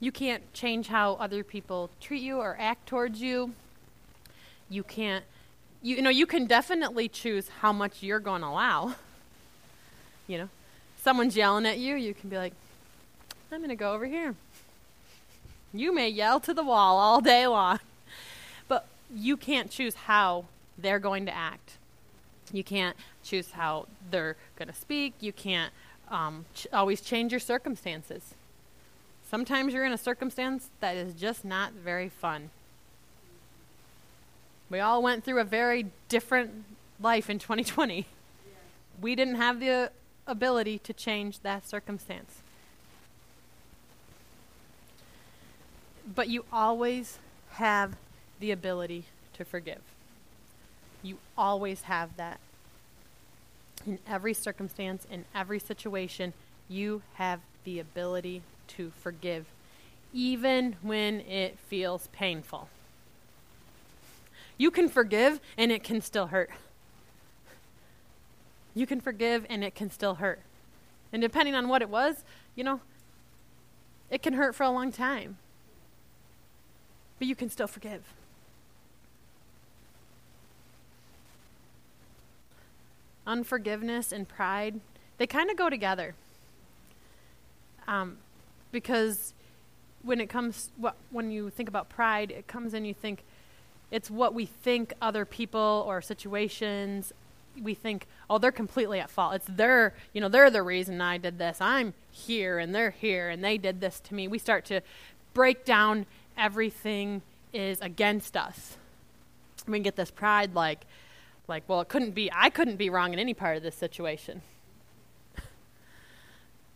You 0.00 0.10
can't 0.10 0.52
change 0.52 0.88
how 0.88 1.14
other 1.14 1.44
people 1.44 1.90
treat 2.00 2.22
you 2.22 2.38
or 2.38 2.56
act 2.58 2.86
towards 2.86 3.20
you. 3.20 3.52
You 4.68 4.82
can't, 4.82 5.24
you, 5.82 5.96
you 5.96 6.02
know, 6.02 6.10
you 6.10 6.26
can 6.26 6.46
definitely 6.46 7.08
choose 7.08 7.48
how 7.60 7.72
much 7.72 8.02
you're 8.02 8.20
going 8.20 8.42
to 8.42 8.48
allow. 8.48 8.94
You 10.28 10.38
know, 10.38 10.48
someone's 11.02 11.36
yelling 11.36 11.66
at 11.66 11.78
you, 11.78 11.96
you 11.96 12.14
can 12.14 12.30
be 12.30 12.38
like, 12.38 12.54
I'm 13.50 13.58
going 13.58 13.70
to 13.70 13.76
go 13.76 13.92
over 13.92 14.06
here. 14.06 14.36
You 15.74 15.92
may 15.92 16.08
yell 16.08 16.38
to 16.40 16.54
the 16.54 16.62
wall 16.62 16.96
all 16.96 17.20
day 17.20 17.46
long, 17.46 17.80
but 18.68 18.86
you 19.12 19.36
can't 19.36 19.68
choose 19.68 19.94
how 19.94 20.44
they're 20.78 21.00
going 21.00 21.26
to 21.26 21.34
act. 21.34 21.72
You 22.52 22.62
can't 22.62 22.96
choose 23.24 23.52
how 23.52 23.86
they're 24.10 24.36
going 24.56 24.68
to 24.68 24.74
speak. 24.74 25.14
You 25.20 25.32
can't 25.32 25.72
um, 26.08 26.44
ch- 26.54 26.66
always 26.72 27.00
change 27.00 27.32
your 27.32 27.40
circumstances. 27.40 28.34
Sometimes 29.28 29.72
you're 29.72 29.86
in 29.86 29.92
a 29.92 29.98
circumstance 29.98 30.68
that 30.80 30.94
is 30.94 31.14
just 31.14 31.44
not 31.44 31.72
very 31.72 32.10
fun. 32.10 32.50
We 34.68 34.78
all 34.80 35.02
went 35.02 35.24
through 35.24 35.40
a 35.40 35.44
very 35.44 35.86
different 36.08 36.64
life 37.00 37.30
in 37.30 37.38
2020. 37.38 37.96
Yeah. 37.96 38.04
We 39.00 39.14
didn't 39.14 39.36
have 39.36 39.58
the 39.58 39.90
ability 40.26 40.78
to 40.80 40.92
change 40.92 41.40
that 41.40 41.66
circumstance. 41.66 42.40
But 46.14 46.28
you 46.28 46.44
always 46.52 47.18
have 47.52 47.96
the 48.40 48.50
ability 48.50 49.04
to 49.34 49.44
forgive. 49.44 49.80
You 51.02 51.18
always 51.36 51.82
have 51.82 52.16
that. 52.16 52.38
In 53.86 53.98
every 54.06 54.34
circumstance, 54.34 55.06
in 55.10 55.24
every 55.34 55.58
situation, 55.58 56.32
you 56.68 57.02
have 57.14 57.40
the 57.64 57.80
ability 57.80 58.42
to 58.68 58.92
forgive, 59.00 59.46
even 60.12 60.76
when 60.82 61.20
it 61.22 61.58
feels 61.58 62.08
painful. 62.12 62.68
You 64.56 64.70
can 64.70 64.88
forgive 64.88 65.40
and 65.58 65.72
it 65.72 65.82
can 65.82 66.00
still 66.00 66.28
hurt. 66.28 66.50
You 68.74 68.86
can 68.86 69.00
forgive 69.00 69.44
and 69.50 69.64
it 69.64 69.74
can 69.74 69.90
still 69.90 70.16
hurt. 70.16 70.40
And 71.12 71.20
depending 71.20 71.54
on 71.54 71.68
what 71.68 71.82
it 71.82 71.88
was, 71.88 72.24
you 72.54 72.64
know, 72.64 72.80
it 74.10 74.22
can 74.22 74.34
hurt 74.34 74.54
for 74.54 74.62
a 74.64 74.70
long 74.70 74.92
time. 74.92 75.38
But 77.18 77.26
you 77.26 77.34
can 77.34 77.50
still 77.50 77.66
forgive. 77.66 78.02
Unforgiveness 83.26 84.12
and 84.12 84.28
pride, 84.28 84.80
they 85.18 85.26
kind 85.26 85.50
of 85.50 85.56
go 85.56 85.70
together. 85.70 86.14
Um, 87.86 88.18
because 88.70 89.34
when 90.02 90.20
it 90.20 90.28
comes, 90.28 90.70
when 91.10 91.30
you 91.30 91.50
think 91.50 91.68
about 91.68 91.88
pride, 91.88 92.30
it 92.30 92.46
comes 92.46 92.74
in, 92.74 92.84
you 92.84 92.94
think 92.94 93.22
it's 93.90 94.10
what 94.10 94.34
we 94.34 94.46
think 94.46 94.94
other 95.00 95.24
people 95.24 95.84
or 95.86 96.00
situations, 96.00 97.12
we 97.60 97.74
think, 97.74 98.06
oh, 98.30 98.38
they're 98.38 98.50
completely 98.50 98.98
at 98.98 99.10
fault. 99.10 99.34
It's 99.34 99.46
their, 99.46 99.94
you 100.12 100.20
know, 100.20 100.28
they're 100.28 100.50
the 100.50 100.62
reason 100.62 101.00
I 101.00 101.18
did 101.18 101.38
this. 101.38 101.60
I'm 101.60 101.92
here 102.10 102.58
and 102.58 102.74
they're 102.74 102.92
here 102.92 103.28
and 103.28 103.44
they 103.44 103.58
did 103.58 103.80
this 103.80 104.00
to 104.00 104.14
me. 104.14 104.28
We 104.28 104.38
start 104.38 104.64
to 104.66 104.80
break 105.34 105.64
down 105.64 106.06
everything 106.36 107.22
is 107.52 107.80
against 107.80 108.36
us. 108.36 108.78
We 109.68 109.78
get 109.80 109.96
this 109.96 110.10
pride 110.10 110.54
like, 110.54 110.86
like, 111.52 111.68
well, 111.68 111.82
it 111.82 111.88
couldn't 111.88 112.12
be, 112.12 112.30
I 112.34 112.48
couldn't 112.48 112.76
be 112.76 112.88
wrong 112.88 113.12
in 113.12 113.18
any 113.18 113.34
part 113.34 113.58
of 113.58 113.62
this 113.62 113.74
situation. 113.74 114.40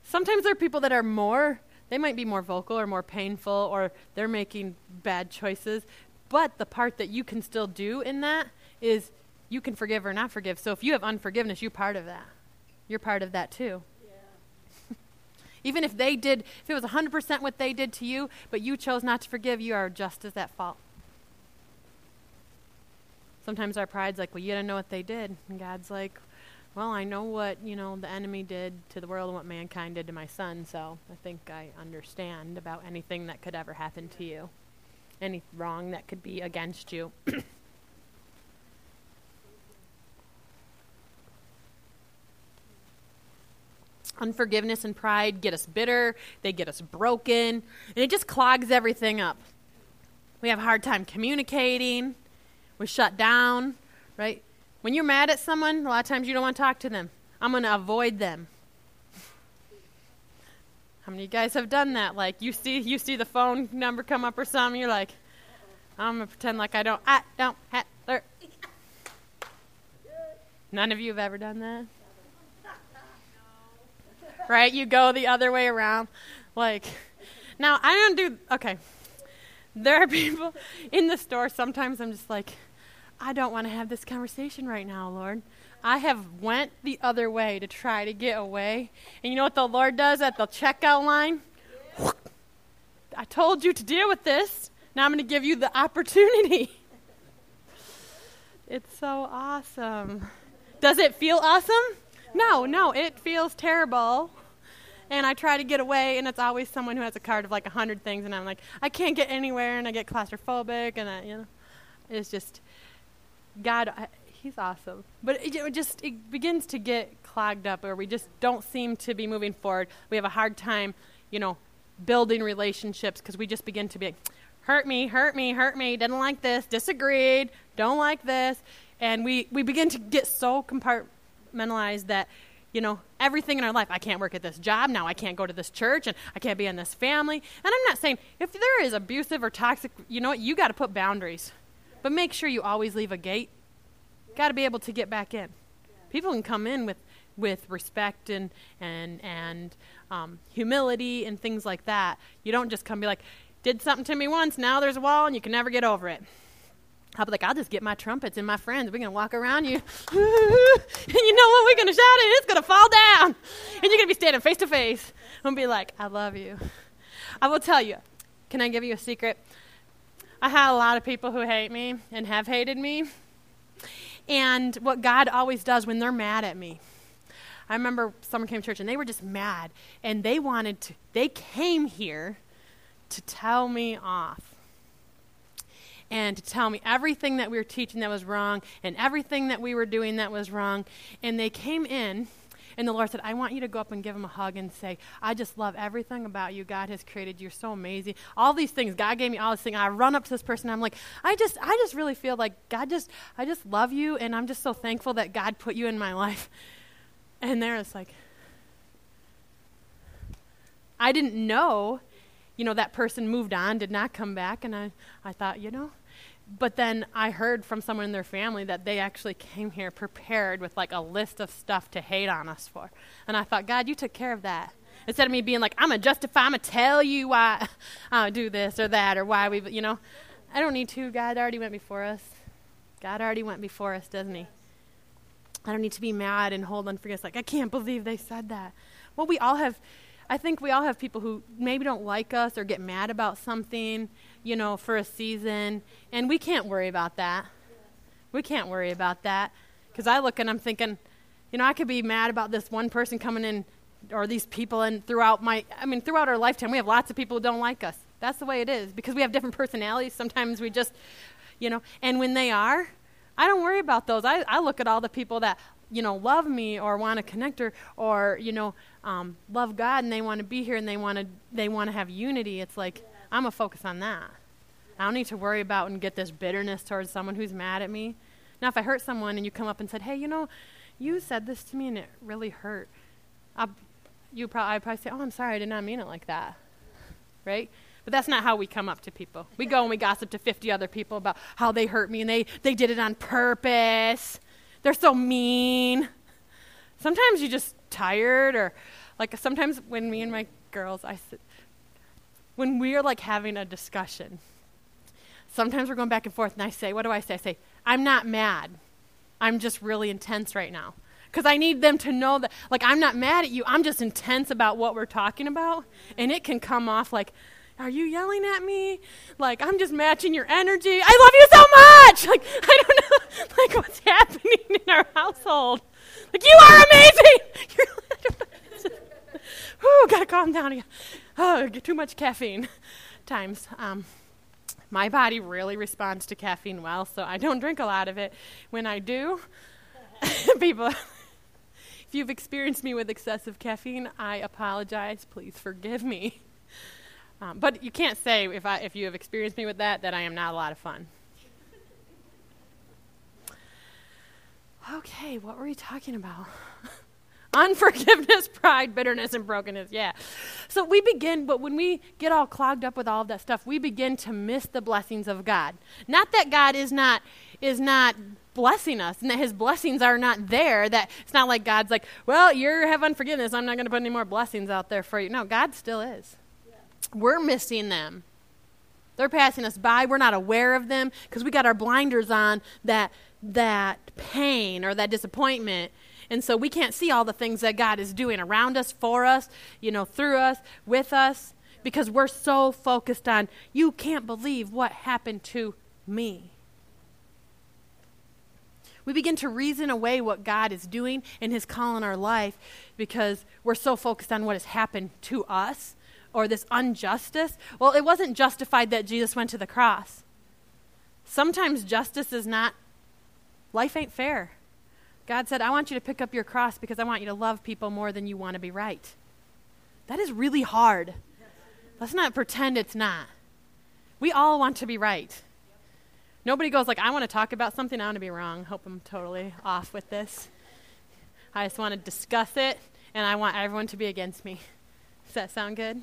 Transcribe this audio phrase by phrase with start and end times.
[0.04, 3.70] Sometimes there are people that are more, they might be more vocal or more painful
[3.72, 5.84] or they're making bad choices.
[6.28, 8.48] But the part that you can still do in that
[8.82, 9.12] is
[9.48, 10.58] you can forgive or not forgive.
[10.58, 12.26] So if you have unforgiveness, you're part of that.
[12.86, 13.82] You're part of that too.
[14.04, 14.96] Yeah.
[15.64, 18.76] Even if they did, if it was 100% what they did to you, but you
[18.76, 20.76] chose not to forgive, you are just as at fault.
[23.46, 25.36] Sometimes our pride's like, well, you don't know what they did.
[25.48, 26.20] And God's like,
[26.74, 29.94] well, I know what, you know, the enemy did to the world and what mankind
[29.94, 34.08] did to my son, so I think I understand about anything that could ever happen
[34.18, 34.48] to you.
[35.22, 37.12] Any wrong that could be against you.
[44.20, 47.62] Unforgiveness and pride get us bitter, they get us broken,
[47.94, 49.38] and it just clogs everything up.
[50.42, 52.16] We have a hard time communicating
[52.78, 53.74] we shut down,
[54.16, 54.42] right?
[54.82, 56.88] When you're mad at someone, a lot of times you don't want to talk to
[56.88, 57.10] them.
[57.40, 58.48] I'm going to avoid them.
[61.06, 62.16] How many of you guys have done that?
[62.16, 65.12] Like you see you see the phone number come up or something, you're like,
[65.96, 68.22] I'm gonna pretend like I don't I don't have er.
[70.72, 71.86] None of you have ever done that?
[74.48, 74.72] Right?
[74.72, 76.08] You go the other way around.
[76.56, 76.84] Like
[77.56, 78.76] now I don't do okay.
[79.76, 80.54] There are people
[80.90, 82.54] in the store sometimes I'm just like
[83.20, 85.42] I don't want to have this conversation right now, Lord.
[85.82, 88.90] I have went the other way to try to get away.
[89.22, 91.42] And you know what the Lord does at the checkout line?
[93.16, 94.70] I told you to deal with this.
[94.94, 96.70] Now I'm going to give you the opportunity.
[98.68, 100.26] It's so awesome.
[100.80, 101.74] Does it feel awesome?
[102.34, 104.28] No, no, it feels terrible.
[105.08, 107.52] And I try to get away, and it's always someone who has a card of
[107.52, 110.94] like a hundred things, and I'm like, I can't get anywhere, and I get claustrophobic,
[110.96, 111.46] and I, you know,
[112.10, 112.60] it's just
[113.62, 113.92] God,
[114.26, 115.02] He's awesome.
[115.22, 118.96] But it, it, just it begins to get clogged up, or we just don't seem
[118.98, 119.88] to be moving forward.
[120.08, 120.94] We have a hard time,
[121.30, 121.56] you know,
[122.04, 124.14] building relationships because we just begin to be,
[124.60, 128.62] hurt me, hurt me, hurt me, didn't like this, disagreed, don't like this,
[129.00, 132.28] and we we begin to get so compartmentalized that
[132.72, 133.88] you know, everything in our life.
[133.90, 135.06] I can't work at this job now.
[135.06, 137.36] I can't go to this church and I can't be in this family.
[137.36, 140.68] And I'm not saying if there is abusive or toxic, you know what, you got
[140.68, 141.52] to put boundaries.
[142.02, 143.50] But make sure you always leave a gate.
[144.36, 145.48] Got to be able to get back in.
[146.10, 146.98] People can come in with
[147.36, 149.76] with respect and and and
[150.10, 152.18] um, humility and things like that.
[152.42, 153.20] You don't just come be like,
[153.62, 156.08] did something to me once, now there's a wall and you can never get over
[156.08, 156.22] it.
[157.16, 158.92] I'll be like, I'll just get my trumpets and my friends.
[158.92, 159.82] We're gonna walk around you, and
[160.12, 161.64] you know what?
[161.64, 162.36] We're gonna shout it.
[162.38, 163.34] It's gonna fall down,
[163.74, 166.58] and you're gonna be standing face to face and be like, I love you.
[167.40, 167.96] I will tell you.
[168.50, 169.38] Can I give you a secret?
[170.40, 173.04] I had a lot of people who hate me and have hated me.
[174.28, 176.80] And what God always does when they're mad at me,
[177.68, 179.70] I remember someone came to church and they were just mad
[180.02, 182.38] and they wanted to, they came here
[183.08, 184.54] to tell me off
[186.10, 189.60] and to tell me everything that we were teaching that was wrong and everything that
[189.60, 190.84] we were doing that was wrong.
[191.22, 192.28] And they came in,
[192.76, 194.56] and the Lord said, I want you to go up and give him a hug
[194.56, 196.64] and say, I just love everything about you.
[196.64, 197.44] God has created you.
[197.44, 198.14] You're so amazing.
[198.36, 198.94] All these things.
[198.94, 199.76] God gave me all these things.
[199.76, 200.68] I run up to this person.
[200.68, 204.16] I'm like, I just, I just really feel like God just, I just love you.
[204.16, 206.50] And I'm just so thankful that God put you in my life.
[207.42, 208.08] And there it's like,
[210.98, 212.00] I didn't know
[212.56, 214.92] you know, that person moved on, did not come back, and I,
[215.24, 215.90] I thought, you know,
[216.48, 220.60] but then I heard from someone in their family that they actually came here prepared
[220.60, 222.90] with like a list of stuff to hate on us for.
[223.26, 224.72] And I thought, God, you took care of that.
[225.08, 227.66] Instead of me being like, I'm going to justify, I'm going to tell you why
[228.12, 229.98] I do this or that or why we, you know,
[230.54, 231.10] I don't need to.
[231.10, 232.22] God already went before us.
[233.00, 234.46] God already went before us, doesn't he?
[235.64, 237.24] I don't need to be mad and hold on for unforgiveness.
[237.24, 238.72] Like, I can't believe they said that.
[239.16, 239.80] Well, we all have
[240.28, 243.38] I think we all have people who maybe don't like us or get mad about
[243.38, 244.08] something,
[244.46, 245.82] you know, for a season,
[246.12, 247.46] and we can't worry about that.
[248.30, 249.50] We can't worry about that
[249.90, 250.98] because I look and I'm thinking,
[251.50, 253.64] you know, I could be mad about this one person coming in
[254.12, 257.16] or these people and throughout my I mean throughout our lifetime we have lots of
[257.16, 257.98] people who don't like us.
[258.20, 260.12] That's the way it is because we have different personalities.
[260.12, 260.92] Sometimes we just,
[261.58, 262.90] you know, and when they are,
[263.36, 264.24] I don't worry about those.
[264.24, 265.58] I, I look at all the people that
[265.90, 270.04] you know love me or want to connect or or you know um, love God
[270.04, 272.60] and they want to be here and they want to they want to have unity,
[272.60, 274.30] it's like I'm gonna focus on that.
[274.98, 277.90] I don't need to worry about and get this bitterness towards someone who's mad at
[277.90, 278.16] me.
[278.62, 280.48] Now, if I hurt someone and you come up and said, "Hey, you know,
[280.98, 282.88] you said this to me and it really hurt,"
[283.56, 283.70] I'll,
[284.32, 286.56] you probably I'd probably say, "Oh, I'm sorry, I did not mean it like that,"
[287.44, 287.70] right?
[288.06, 289.48] But that's not how we come up to people.
[289.56, 292.30] We go and we gossip to 50 other people about how they hurt me and
[292.30, 294.38] they, they did it on purpose.
[294.82, 296.08] They're so mean.
[296.98, 298.72] Sometimes you just tired or
[299.18, 301.40] like sometimes when me and my girls I sit
[302.56, 304.38] when we're like having a discussion
[305.52, 307.58] sometimes we're going back and forth and I say what do I say I say
[307.84, 308.72] I'm not mad
[309.40, 310.94] I'm just really intense right now
[311.30, 314.02] because I need them to know that like I'm not mad at you I'm just
[314.02, 315.84] intense about what we're talking about
[316.18, 317.32] and it can come off like
[317.78, 319.00] are you yelling at me?
[319.38, 320.98] Like, I'm just matching your energy.
[321.02, 322.26] I love you so much.
[322.26, 325.82] Like, I don't know, like, what's happening in our household.
[326.32, 327.38] Like, you are amazing.
[329.80, 330.84] Whew, gotta calm down again.
[331.38, 332.68] Oh, get too much caffeine
[333.26, 333.68] times.
[333.78, 334.04] Um,
[334.90, 338.32] my body really responds to caffeine well, so I don't drink a lot of it.
[338.70, 339.40] When I do,
[340.60, 345.26] people, if you've experienced me with excessive caffeine, I apologize.
[345.28, 346.40] Please forgive me.
[347.40, 350.14] Um, but you can't say if I if you have experienced me with that that
[350.14, 351.06] I am not a lot of fun.
[354.94, 356.46] Okay, what were we talking about?
[357.56, 359.90] Unforgiveness, pride, bitterness, and brokenness.
[359.90, 360.12] Yeah.
[360.68, 363.66] So we begin, but when we get all clogged up with all of that stuff,
[363.66, 365.74] we begin to miss the blessings of God.
[366.06, 367.22] Not that God is not
[367.62, 368.14] is not
[368.52, 372.06] blessing us and that his blessings are not there that it's not like god's like
[372.24, 375.20] well you have unforgiveness i'm not going to put any more blessings out there for
[375.20, 376.74] you no god still is yeah.
[377.14, 378.24] we're missing them
[379.16, 382.62] they're passing us by we're not aware of them because we got our blinders on
[382.82, 385.92] that that pain or that disappointment.
[386.30, 389.24] And so we can't see all the things that God is doing around us, for
[389.24, 389.48] us,
[389.80, 394.92] you know, through us, with us, because we're so focused on, you can't believe what
[394.92, 395.74] happened to
[396.06, 396.50] me.
[399.04, 402.58] We begin to reason away what God is doing in His call in our life
[402.96, 405.94] because we're so focused on what has happened to us
[406.32, 407.56] or this injustice.
[407.78, 410.24] Well, it wasn't justified that Jesus went to the cross.
[411.24, 412.74] Sometimes justice is not
[413.76, 414.52] Life ain't fair.
[415.26, 417.34] God said, I want you to pick up your cross because I want you to
[417.34, 419.14] love people more than you want to be right.
[420.06, 421.14] That is really hard.
[422.00, 423.26] Let's not pretend it's not.
[424.20, 425.42] We all want to be right.
[426.44, 428.64] Nobody goes like, I want to talk about something, I want to be wrong.
[428.64, 430.48] Hope I'm totally off with this.
[431.54, 432.78] I just want to discuss it,
[433.14, 434.60] and I want everyone to be against me.
[435.24, 436.00] Does that sound good?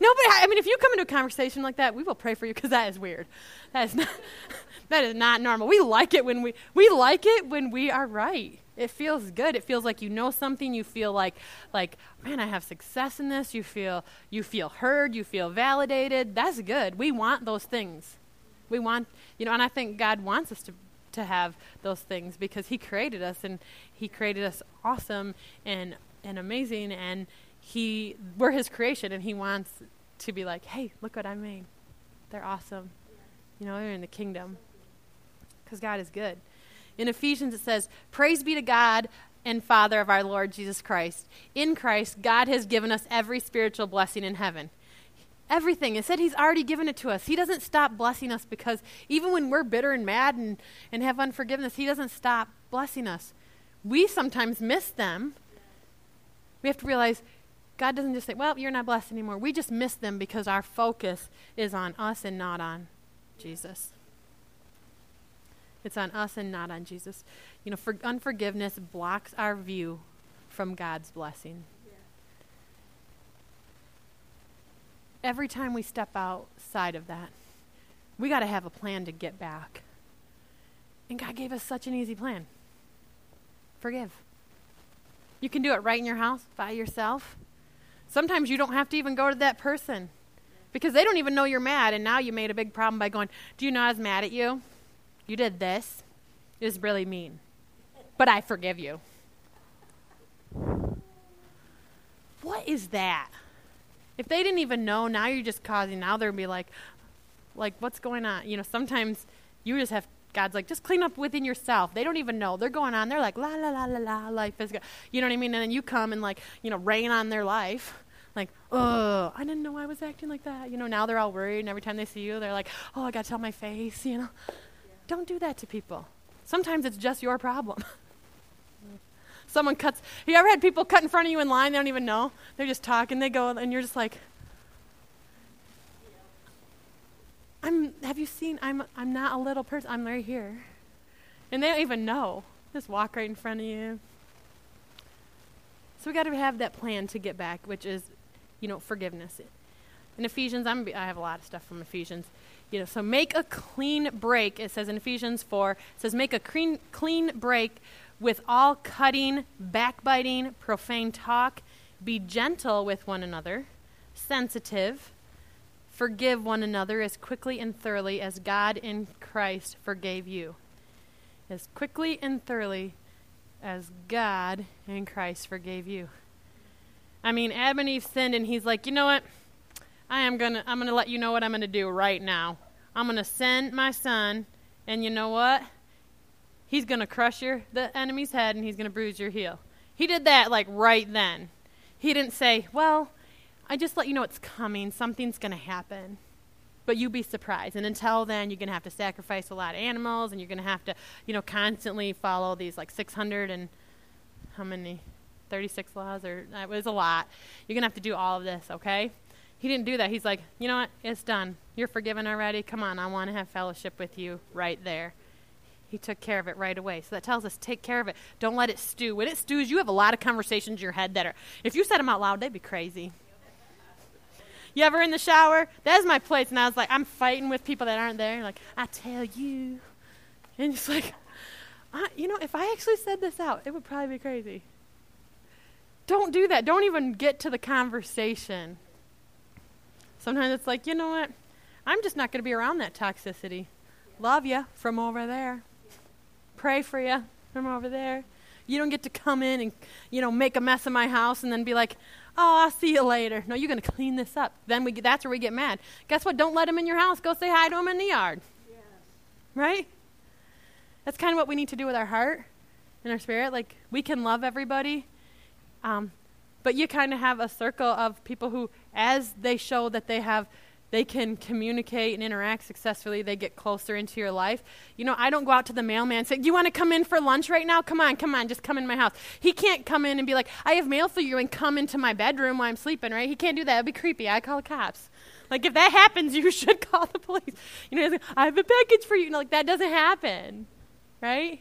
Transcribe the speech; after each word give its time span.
Nobody, 0.00 0.28
I 0.30 0.46
mean, 0.48 0.58
if 0.58 0.66
you 0.66 0.76
come 0.80 0.92
into 0.92 1.02
a 1.02 1.06
conversation 1.06 1.62
like 1.62 1.76
that, 1.76 1.94
we 1.94 2.02
will 2.02 2.14
pray 2.14 2.34
for 2.34 2.46
you 2.46 2.54
because 2.54 2.70
that 2.70 2.88
is 2.88 2.98
weird. 2.98 3.26
That 3.72 3.88
is 3.88 3.94
not, 3.94 4.08
that 4.88 5.04
is 5.04 5.14
not 5.14 5.40
normal. 5.40 5.68
We 5.68 5.80
like 5.80 6.14
it 6.14 6.24
when 6.24 6.42
we, 6.42 6.54
we 6.74 6.88
like 6.88 7.24
it 7.26 7.48
when 7.48 7.70
we 7.70 7.90
are 7.90 8.06
right. 8.06 8.58
It 8.76 8.90
feels 8.90 9.30
good. 9.30 9.54
It 9.54 9.62
feels 9.62 9.84
like 9.84 10.02
you 10.02 10.10
know 10.10 10.30
something. 10.30 10.74
You 10.74 10.82
feel 10.82 11.12
like, 11.12 11.36
like, 11.72 11.96
man, 12.22 12.40
I 12.40 12.46
have 12.46 12.64
success 12.64 13.20
in 13.20 13.28
this. 13.28 13.54
You 13.54 13.62
feel, 13.62 14.04
you 14.30 14.42
feel 14.42 14.68
heard. 14.68 15.14
You 15.14 15.22
feel 15.22 15.48
validated. 15.48 16.34
That's 16.34 16.60
good. 16.60 16.98
We 16.98 17.12
want 17.12 17.44
those 17.44 17.64
things. 17.64 18.16
We 18.68 18.80
want, 18.80 19.06
you 19.38 19.46
know, 19.46 19.52
and 19.52 19.62
I 19.62 19.68
think 19.68 19.96
God 19.96 20.24
wants 20.24 20.50
us 20.50 20.62
to, 20.64 20.72
to 21.12 21.24
have 21.24 21.56
those 21.82 22.00
things 22.00 22.36
because 22.36 22.68
He 22.68 22.78
created 22.78 23.22
us 23.22 23.44
and 23.44 23.60
He 23.92 24.08
created 24.08 24.42
us 24.42 24.62
awesome 24.82 25.36
and, 25.64 25.96
and 26.24 26.38
amazing 26.38 26.90
and 26.90 27.26
he 27.64 28.16
we're 28.36 28.50
his 28.50 28.68
creation 28.68 29.10
and 29.10 29.22
he 29.22 29.32
wants 29.32 29.70
to 30.18 30.32
be 30.32 30.44
like 30.44 30.64
hey 30.66 30.92
look 31.00 31.16
what 31.16 31.24
i 31.24 31.34
made 31.34 31.64
they're 32.30 32.44
awesome 32.44 32.90
you 33.58 33.66
know 33.66 33.78
they're 33.78 33.92
in 33.92 34.02
the 34.02 34.06
kingdom 34.06 34.58
because 35.74 35.80
god 35.80 36.00
is 36.00 36.10
good 36.10 36.38
in 36.96 37.08
ephesians 37.08 37.52
it 37.52 37.60
says 37.60 37.88
praise 38.10 38.42
be 38.42 38.54
to 38.54 38.62
god 38.62 39.08
and 39.44 39.64
father 39.64 40.00
of 40.00 40.08
our 40.08 40.22
lord 40.22 40.52
jesus 40.52 40.80
christ 40.80 41.26
in 41.54 41.74
christ 41.74 42.22
god 42.22 42.46
has 42.46 42.64
given 42.64 42.92
us 42.92 43.06
every 43.10 43.40
spiritual 43.40 43.86
blessing 43.86 44.22
in 44.22 44.36
heaven 44.36 44.70
Everything. 45.50 45.96
It 45.96 46.04
said 46.04 46.18
He's 46.18 46.34
already 46.34 46.64
given 46.64 46.88
it 46.88 46.96
to 46.98 47.10
us. 47.10 47.26
He 47.26 47.36
doesn't 47.36 47.60
stop 47.60 47.96
blessing 47.96 48.32
us 48.32 48.46
because 48.46 48.82
even 49.08 49.32
when 49.32 49.50
we're 49.50 49.62
bitter 49.62 49.92
and 49.92 50.04
mad 50.06 50.36
and, 50.36 50.56
and 50.90 51.02
have 51.02 51.20
unforgiveness, 51.20 51.76
He 51.76 51.84
doesn't 51.84 52.10
stop 52.10 52.48
blessing 52.70 53.06
us. 53.06 53.34
We 53.84 54.06
sometimes 54.06 54.60
miss 54.60 54.88
them. 54.88 55.34
We 56.62 56.68
have 56.68 56.78
to 56.78 56.86
realize 56.86 57.22
God 57.76 57.94
doesn't 57.94 58.14
just 58.14 58.26
say, 58.26 58.34
Well, 58.34 58.58
you're 58.58 58.70
not 58.70 58.86
blessed 58.86 59.12
anymore. 59.12 59.36
We 59.36 59.52
just 59.52 59.70
miss 59.70 59.94
them 59.94 60.16
because 60.16 60.48
our 60.48 60.62
focus 60.62 61.28
is 61.56 61.74
on 61.74 61.94
us 61.98 62.24
and 62.24 62.38
not 62.38 62.60
on 62.60 62.88
Jesus. 63.38 63.90
It's 65.84 65.98
on 65.98 66.10
us 66.12 66.36
and 66.36 66.50
not 66.50 66.70
on 66.70 66.84
Jesus. 66.84 67.24
You 67.62 67.70
know, 67.70 67.76
for 67.76 67.96
unforgiveness 68.02 68.78
blocks 68.78 69.34
our 69.36 69.54
view 69.54 70.00
from 70.48 70.74
God's 70.74 71.10
blessing. 71.10 71.64
Every 75.22 75.48
time 75.48 75.72
we 75.72 75.82
step 75.82 76.10
outside 76.14 76.94
of 76.94 77.06
that, 77.06 77.30
we 78.18 78.28
got 78.28 78.40
to 78.40 78.46
have 78.46 78.66
a 78.66 78.70
plan 78.70 79.04
to 79.06 79.12
get 79.12 79.38
back. 79.38 79.82
And 81.08 81.18
God 81.18 81.34
gave 81.34 81.52
us 81.52 81.62
such 81.62 81.86
an 81.86 81.94
easy 81.94 82.14
plan. 82.14 82.46
Forgive. 83.80 84.12
You 85.40 85.48
can 85.48 85.62
do 85.62 85.72
it 85.72 85.82
right 85.82 85.98
in 85.98 86.06
your 86.06 86.16
house 86.16 86.44
by 86.56 86.70
yourself. 86.70 87.36
Sometimes 88.08 88.50
you 88.50 88.56
don't 88.56 88.72
have 88.72 88.88
to 88.90 88.96
even 88.96 89.14
go 89.14 89.30
to 89.30 89.36
that 89.36 89.58
person 89.58 90.10
because 90.72 90.92
they 90.92 91.04
don't 91.04 91.16
even 91.16 91.34
know 91.34 91.44
you're 91.44 91.60
mad, 91.60 91.94
and 91.94 92.04
now 92.04 92.18
you 92.18 92.32
made 92.32 92.50
a 92.50 92.54
big 92.54 92.72
problem 92.72 92.98
by 92.98 93.08
going, 93.08 93.28
Do 93.56 93.64
you 93.64 93.72
know 93.72 93.80
I 93.80 93.88
was 93.88 93.98
mad 93.98 94.24
at 94.24 94.32
you? 94.32 94.60
You 95.26 95.36
did 95.36 95.58
this. 95.58 96.02
It 96.60 96.66
was 96.66 96.80
really 96.80 97.04
mean. 97.04 97.40
But 98.16 98.28
I 98.28 98.40
forgive 98.40 98.78
you. 98.78 99.00
What 102.42 102.68
is 102.68 102.88
that? 102.88 103.30
If 104.16 104.28
they 104.28 104.42
didn't 104.42 104.60
even 104.60 104.84
know, 104.84 105.08
now 105.08 105.26
you're 105.26 105.42
just 105.42 105.64
causing, 105.64 105.98
now 105.98 106.16
they'll 106.16 106.30
be 106.30 106.46
like, 106.46 106.68
like, 107.56 107.74
what's 107.80 107.98
going 107.98 108.24
on? 108.24 108.48
You 108.48 108.56
know, 108.56 108.62
sometimes 108.62 109.26
you 109.64 109.78
just 109.78 109.90
have, 109.90 110.06
God's 110.32 110.54
like, 110.54 110.66
just 110.66 110.82
clean 110.82 111.02
up 111.02 111.16
within 111.16 111.44
yourself. 111.44 111.94
They 111.94 112.04
don't 112.04 112.16
even 112.16 112.38
know. 112.38 112.56
They're 112.56 112.68
going 112.68 112.94
on. 112.94 113.08
They're 113.08 113.20
like, 113.20 113.38
la, 113.38 113.48
la, 113.48 113.70
la, 113.70 113.86
la, 113.86 113.98
la, 113.98 114.28
life 114.28 114.60
is 114.60 114.70
good. 114.70 114.82
You 115.10 115.20
know 115.20 115.28
what 115.28 115.32
I 115.32 115.36
mean? 115.36 115.54
And 115.54 115.62
then 115.62 115.70
you 115.70 115.82
come 115.82 116.12
and, 116.12 116.20
like, 116.20 116.40
you 116.62 116.70
know, 116.70 116.76
rain 116.76 117.10
on 117.10 117.28
their 117.28 117.44
life. 117.44 117.94
Like, 118.36 118.50
oh, 118.72 119.32
I 119.36 119.44
didn't 119.44 119.62
know 119.62 119.78
I 119.78 119.86
was 119.86 120.02
acting 120.02 120.28
like 120.28 120.44
that. 120.44 120.70
You 120.70 120.76
know, 120.76 120.88
now 120.88 121.06
they're 121.06 121.18
all 121.18 121.32
worried. 121.32 121.60
And 121.60 121.68
every 121.68 121.82
time 121.82 121.96
they 121.96 122.04
see 122.04 122.20
you, 122.20 122.40
they're 122.40 122.52
like, 122.52 122.68
oh, 122.96 123.04
I 123.04 123.10
got 123.10 123.24
to 123.24 123.28
tell 123.28 123.38
my 123.38 123.52
face, 123.52 124.04
you 124.04 124.18
know. 124.18 124.28
Don't 125.06 125.28
do 125.28 125.38
that 125.38 125.56
to 125.58 125.66
people. 125.66 126.06
Sometimes 126.44 126.84
it's 126.84 126.96
just 126.96 127.22
your 127.22 127.38
problem. 127.38 127.82
Someone 129.46 129.76
cuts. 129.76 130.02
You 130.26 130.34
ever 130.34 130.48
had 130.48 130.60
people 130.60 130.84
cut 130.84 131.02
in 131.02 131.08
front 131.08 131.26
of 131.26 131.32
you 131.32 131.40
in 131.40 131.48
line? 131.48 131.72
They 131.72 131.78
don't 131.78 131.86
even 131.86 132.04
know. 132.04 132.32
They're 132.56 132.66
just 132.66 132.82
talking. 132.82 133.18
They 133.18 133.30
go, 133.30 133.50
and 133.50 133.72
you're 133.72 133.82
just 133.82 133.96
like, 133.96 134.18
I'm. 137.62 137.94
Have 138.02 138.18
you 138.18 138.26
seen? 138.26 138.58
I'm. 138.62 138.84
I'm 138.96 139.12
not 139.12 139.32
a 139.32 139.38
little 139.38 139.64
person. 139.64 139.90
I'm 139.90 140.06
right 140.06 140.24
here, 140.24 140.64
and 141.52 141.62
they 141.62 141.68
don't 141.68 141.80
even 141.80 142.04
know. 142.04 142.42
Just 142.72 142.88
walk 142.88 143.16
right 143.16 143.28
in 143.28 143.36
front 143.36 143.60
of 143.60 143.66
you. 143.66 144.00
So 146.00 146.10
we 146.10 146.14
got 146.14 146.24
to 146.24 146.36
have 146.36 146.58
that 146.58 146.72
plan 146.72 147.06
to 147.08 147.18
get 147.18 147.38
back, 147.38 147.60
which 147.64 147.86
is, 147.86 148.02
you 148.60 148.68
know, 148.68 148.78
forgiveness. 148.78 149.40
In 150.18 150.24
Ephesians, 150.24 150.66
I'm. 150.66 150.86
I 150.88 151.06
have 151.06 151.16
a 151.16 151.20
lot 151.20 151.38
of 151.38 151.46
stuff 151.46 151.64
from 151.64 151.80
Ephesians. 151.80 152.26
You 152.70 152.80
know, 152.80 152.84
so 152.84 153.02
make 153.02 153.36
a 153.36 153.44
clean 153.44 154.10
break. 154.12 154.58
It 154.58 154.70
says 154.70 154.88
in 154.88 154.96
Ephesians 154.96 155.42
4, 155.42 155.72
it 155.72 155.78
says 155.96 156.14
make 156.14 156.32
a 156.32 156.38
clean 156.38 156.78
clean 156.92 157.32
break 157.38 157.76
with 158.20 158.40
all 158.48 158.76
cutting, 158.76 159.44
backbiting, 159.60 160.54
profane 160.58 161.12
talk. 161.12 161.62
Be 162.02 162.18
gentle 162.18 162.84
with 162.84 163.06
one 163.06 163.22
another, 163.22 163.66
sensitive. 164.14 165.12
Forgive 165.90 166.44
one 166.44 166.62
another 166.62 167.00
as 167.00 167.16
quickly 167.16 167.60
and 167.60 167.78
thoroughly 167.78 168.20
as 168.20 168.40
God 168.40 168.76
in 168.78 169.06
Christ 169.20 169.76
forgave 169.82 170.26
you. 170.26 170.56
As 171.48 171.68
quickly 171.74 172.18
and 172.20 172.44
thoroughly 172.44 172.94
as 173.62 173.90
God 174.08 174.66
in 174.88 175.06
Christ 175.06 175.46
forgave 175.46 175.86
you. 175.86 176.08
I 177.22 177.32
mean, 177.32 177.52
Adam 177.52 177.78
and 177.80 177.88
Eve 177.88 178.04
sinned, 178.04 178.34
and 178.34 178.46
he's 178.46 178.64
like, 178.66 178.86
you 178.86 178.92
know 178.92 179.06
what? 179.06 179.22
I 180.08 180.20
am 180.20 180.36
gonna 180.36 180.62
I'm 180.66 180.78
gonna 180.78 180.94
let 180.94 181.08
you 181.08 181.18
know 181.18 181.32
what 181.32 181.42
I'm 181.42 181.50
gonna 181.50 181.66
do 181.66 181.88
right 181.88 182.20
now. 182.20 182.58
I'm 182.94 183.06
gonna 183.06 183.24
send 183.24 183.72
my 183.72 183.90
son, 183.90 184.46
and 184.86 185.02
you 185.02 185.10
know 185.10 185.28
what? 185.28 185.62
He's 186.66 186.84
gonna 186.84 187.06
crush 187.06 187.42
your 187.42 187.62
the 187.72 187.96
enemy's 187.96 188.32
head 188.32 188.56
and 188.56 188.64
he's 188.64 188.76
gonna 188.76 188.90
bruise 188.90 189.18
your 189.18 189.30
heel. 189.30 189.58
He 189.94 190.06
did 190.06 190.24
that 190.24 190.50
like 190.50 190.66
right 190.68 191.10
then. 191.12 191.50
He 191.98 192.12
didn't 192.12 192.32
say, 192.32 192.66
Well, 192.72 193.10
I 193.68 193.76
just 193.76 193.96
let 193.96 194.08
you 194.08 194.14
know 194.14 194.22
it's 194.22 194.38
coming, 194.38 194.90
something's 194.90 195.38
gonna 195.38 195.56
happen. 195.56 196.18
But 196.86 196.98
you'd 196.98 197.12
be 197.12 197.22
surprised. 197.22 197.76
And 197.76 197.86
until 197.86 198.26
then 198.26 198.50
you're 198.50 198.58
gonna 198.58 198.72
have 198.72 198.82
to 198.82 198.90
sacrifice 198.90 199.50
a 199.50 199.54
lot 199.54 199.74
of 199.74 199.80
animals 199.80 200.32
and 200.32 200.40
you're 200.40 200.48
gonna 200.48 200.62
have 200.62 200.84
to, 200.84 200.94
you 201.26 201.32
know, 201.32 201.42
constantly 201.42 202.12
follow 202.12 202.54
these 202.54 202.76
like 202.76 202.90
six 202.90 203.14
hundred 203.14 203.50
and 203.50 203.68
how 204.56 204.64
many? 204.64 205.00
36 205.50 205.94
laws 205.94 206.24
or 206.24 206.46
that 206.50 206.68
was 206.68 206.86
a 206.86 206.90
lot. 206.90 207.28
You're 207.68 207.74
going 207.74 207.82
to 207.82 207.86
have 207.86 207.94
to 207.94 208.00
do 208.00 208.14
all 208.14 208.38
of 208.38 208.44
this, 208.44 208.66
okay? 208.70 209.12
He 209.58 209.68
didn't 209.68 209.86
do 209.86 209.96
that. 209.96 210.10
He's 210.10 210.24
like, 210.24 210.40
you 210.58 210.68
know 210.68 210.76
what? 210.76 210.90
It's 211.02 211.22
done. 211.22 211.56
You're 211.76 211.88
forgiven 211.88 212.26
already. 212.26 212.62
Come 212.62 212.82
on, 212.82 212.98
I 212.98 213.06
want 213.06 213.30
to 213.30 213.36
have 213.36 213.48
fellowship 213.48 213.98
with 213.98 214.18
you 214.18 214.40
right 214.52 214.82
there. 214.84 215.14
He 215.88 215.98
took 215.98 216.20
care 216.20 216.38
of 216.38 216.48
it 216.48 216.56
right 216.56 216.76
away. 216.76 217.02
So 217.02 217.08
that 217.10 217.22
tells 217.22 217.44
us 217.44 217.56
take 217.60 217.80
care 217.80 218.00
of 218.00 218.08
it. 218.08 218.16
Don't 218.40 218.56
let 218.56 218.68
it 218.68 218.78
stew. 218.78 219.14
When 219.14 219.28
it 219.28 219.36
stews, 219.36 219.70
you 219.70 219.78
have 219.78 219.88
a 219.88 219.92
lot 219.92 220.12
of 220.12 220.20
conversations 220.20 220.80
in 220.80 220.82
your 220.82 220.92
head 220.92 221.14
that 221.14 221.24
are, 221.24 221.34
if 221.62 221.74
you 221.74 221.84
said 221.84 221.98
them 221.98 222.08
out 222.08 222.20
loud, 222.20 222.40
they'd 222.40 222.52
be 222.52 222.58
crazy. 222.58 223.12
You 224.74 224.82
ever 224.82 225.00
in 225.00 225.12
the 225.12 225.18
shower? 225.18 225.68
That's 225.84 226.04
my 226.04 226.18
place. 226.18 226.50
And 226.50 226.58
I 226.58 226.66
was 226.66 226.76
like, 226.76 226.88
I'm 226.90 227.04
fighting 227.04 227.48
with 227.48 227.64
people 227.64 227.86
that 227.86 227.96
aren't 227.96 228.18
there. 228.18 228.42
Like, 228.42 228.58
I 228.76 228.86
tell 228.86 229.22
you. 229.22 229.78
And 230.58 230.74
it's 230.74 230.88
like, 230.88 231.14
I, 231.92 232.08
you 232.16 232.26
know, 232.26 232.38
if 232.42 232.56
I 232.56 232.72
actually 232.72 232.96
said 232.96 233.20
this 233.20 233.38
out, 233.38 233.62
it 233.64 233.72
would 233.72 233.84
probably 233.84 234.16
be 234.16 234.18
crazy. 234.18 234.62
Don't 236.08 236.32
do 236.32 236.48
that. 236.48 236.64
Don't 236.64 236.82
even 236.82 237.12
get 237.12 237.38
to 237.40 237.50
the 237.50 237.58
conversation. 237.58 238.78
Sometimes 240.24 240.54
it's 240.54 240.66
like, 240.66 240.86
you 240.86 240.94
know 240.94 241.10
what? 241.10 241.30
I'm 241.84 242.02
just 242.02 242.16
not 242.16 242.32
going 242.32 242.38
to 242.38 242.42
be 242.44 242.54
around 242.54 242.78
that 242.78 242.94
toxicity. 242.94 243.66
Love 244.18 244.46
you 244.46 244.64
from 244.72 244.98
over 244.98 245.26
there. 245.26 245.62
Pray 246.56 246.80
for 246.80 246.98
you 246.98 247.24
from 247.52 247.66
over 247.66 247.90
there. 247.90 248.24
You 248.66 248.78
don't 248.78 248.88
get 248.88 249.02
to 249.02 249.10
come 249.10 249.42
in 249.42 249.60
and, 249.60 249.72
you 250.10 250.22
know, 250.22 250.30
make 250.30 250.56
a 250.56 250.62
mess 250.62 250.86
of 250.86 250.94
my 250.94 251.08
house 251.08 251.42
and 251.42 251.52
then 251.52 251.62
be 251.62 251.74
like, 251.74 251.98
oh, 252.38 252.62
I'll 252.64 252.70
see 252.70 252.94
you 252.94 253.02
later. 253.02 253.44
No, 253.46 253.54
you're 253.54 253.68
going 253.68 253.82
to 253.82 253.92
clean 253.92 254.16
this 254.16 254.34
up. 254.34 254.54
Then 254.66 254.82
we, 254.82 254.92
that's 254.92 255.26
where 255.26 255.30
we 255.30 255.38
get 255.38 255.52
mad. 255.52 255.78
Guess 256.08 256.24
what? 256.24 256.38
Don't 256.38 256.54
let 256.54 256.70
him 256.70 256.78
in 256.78 256.86
your 256.86 256.98
house. 256.98 257.20
Go 257.20 257.34
say 257.34 257.50
hi 257.50 257.68
to 257.68 257.78
him 257.78 257.88
in 257.88 257.98
the 257.98 258.06
yard. 258.06 258.40
Yes. 258.70 258.80
Right? 259.54 259.86
That's 261.04 261.18
kind 261.18 261.34
of 261.34 261.36
what 261.36 261.48
we 261.48 261.54
need 261.54 261.68
to 261.68 261.76
do 261.76 261.84
with 261.84 261.96
our 261.96 262.06
heart 262.06 262.44
and 263.04 263.12
our 263.12 263.18
spirit. 263.18 263.52
Like, 263.52 263.76
we 263.90 264.00
can 264.00 264.24
love 264.24 264.42
everybody, 264.42 265.04
um, 265.82 266.12
but 266.64 266.74
you 266.74 266.88
kind 266.88 267.14
of 267.14 267.20
have 267.20 267.38
a 267.38 267.48
circle 267.48 267.86
of 267.86 268.24
people 268.24 268.50
who, 268.50 268.68
as 268.92 269.34
they 269.40 269.56
show 269.56 269.88
that 269.90 270.08
they 270.08 270.20
have 270.20 270.48
they 270.94 271.04
can 271.04 271.36
communicate 271.36 272.14
and 272.14 272.22
interact 272.22 272.62
successfully. 272.62 273.20
They 273.20 273.34
get 273.34 273.56
closer 273.56 273.96
into 273.96 274.20
your 274.20 274.30
life. 274.30 274.62
You 274.96 275.04
know, 275.04 275.16
I 275.18 275.28
don't 275.28 275.42
go 275.42 275.50
out 275.50 275.66
to 275.66 275.72
the 275.72 275.82
mailman 275.82 276.18
and 276.18 276.26
say, 276.28 276.38
You 276.40 276.52
want 276.52 276.66
to 276.66 276.70
come 276.70 276.92
in 276.92 277.02
for 277.02 277.20
lunch 277.20 277.50
right 277.50 277.66
now? 277.66 277.82
Come 277.82 278.00
on, 278.00 278.14
come 278.14 278.32
on, 278.32 278.46
just 278.46 278.62
come 278.62 278.78
in 278.78 278.86
my 278.86 278.94
house. 278.94 279.10
He 279.40 279.52
can't 279.52 279.84
come 279.84 280.04
in 280.06 280.18
and 280.20 280.26
be 280.26 280.34
like, 280.34 280.46
I 280.64 280.74
have 280.74 280.86
mail 280.86 281.08
for 281.08 281.20
you 281.20 281.36
and 281.36 281.50
come 281.50 281.78
into 281.78 281.98
my 281.98 282.12
bedroom 282.12 282.58
while 282.58 282.68
I'm 282.68 282.76
sleeping, 282.76 283.10
right? 283.10 283.28
He 283.28 283.34
can't 283.34 283.56
do 283.56 283.64
that. 283.64 283.74
It'd 283.74 283.86
be 283.86 283.92
creepy. 283.92 284.28
I 284.28 284.38
call 284.38 284.58
the 284.58 284.68
cops. 284.68 285.10
Like, 285.50 285.66
if 285.66 285.74
that 285.74 285.90
happens, 285.90 286.32
you 286.36 286.48
should 286.52 286.88
call 286.88 287.06
the 287.06 287.18
police. 287.18 287.56
You 287.90 288.00
know, 288.00 288.08
like, 288.10 288.22
I 288.36 288.44
have 288.44 288.56
a 288.56 288.62
package 288.62 289.04
for 289.04 289.16
you. 289.16 289.24
you 289.24 289.30
know, 289.30 289.38
like, 289.38 289.50
that 289.50 289.66
doesn't 289.66 289.90
happen, 289.90 290.68
right? 291.20 291.60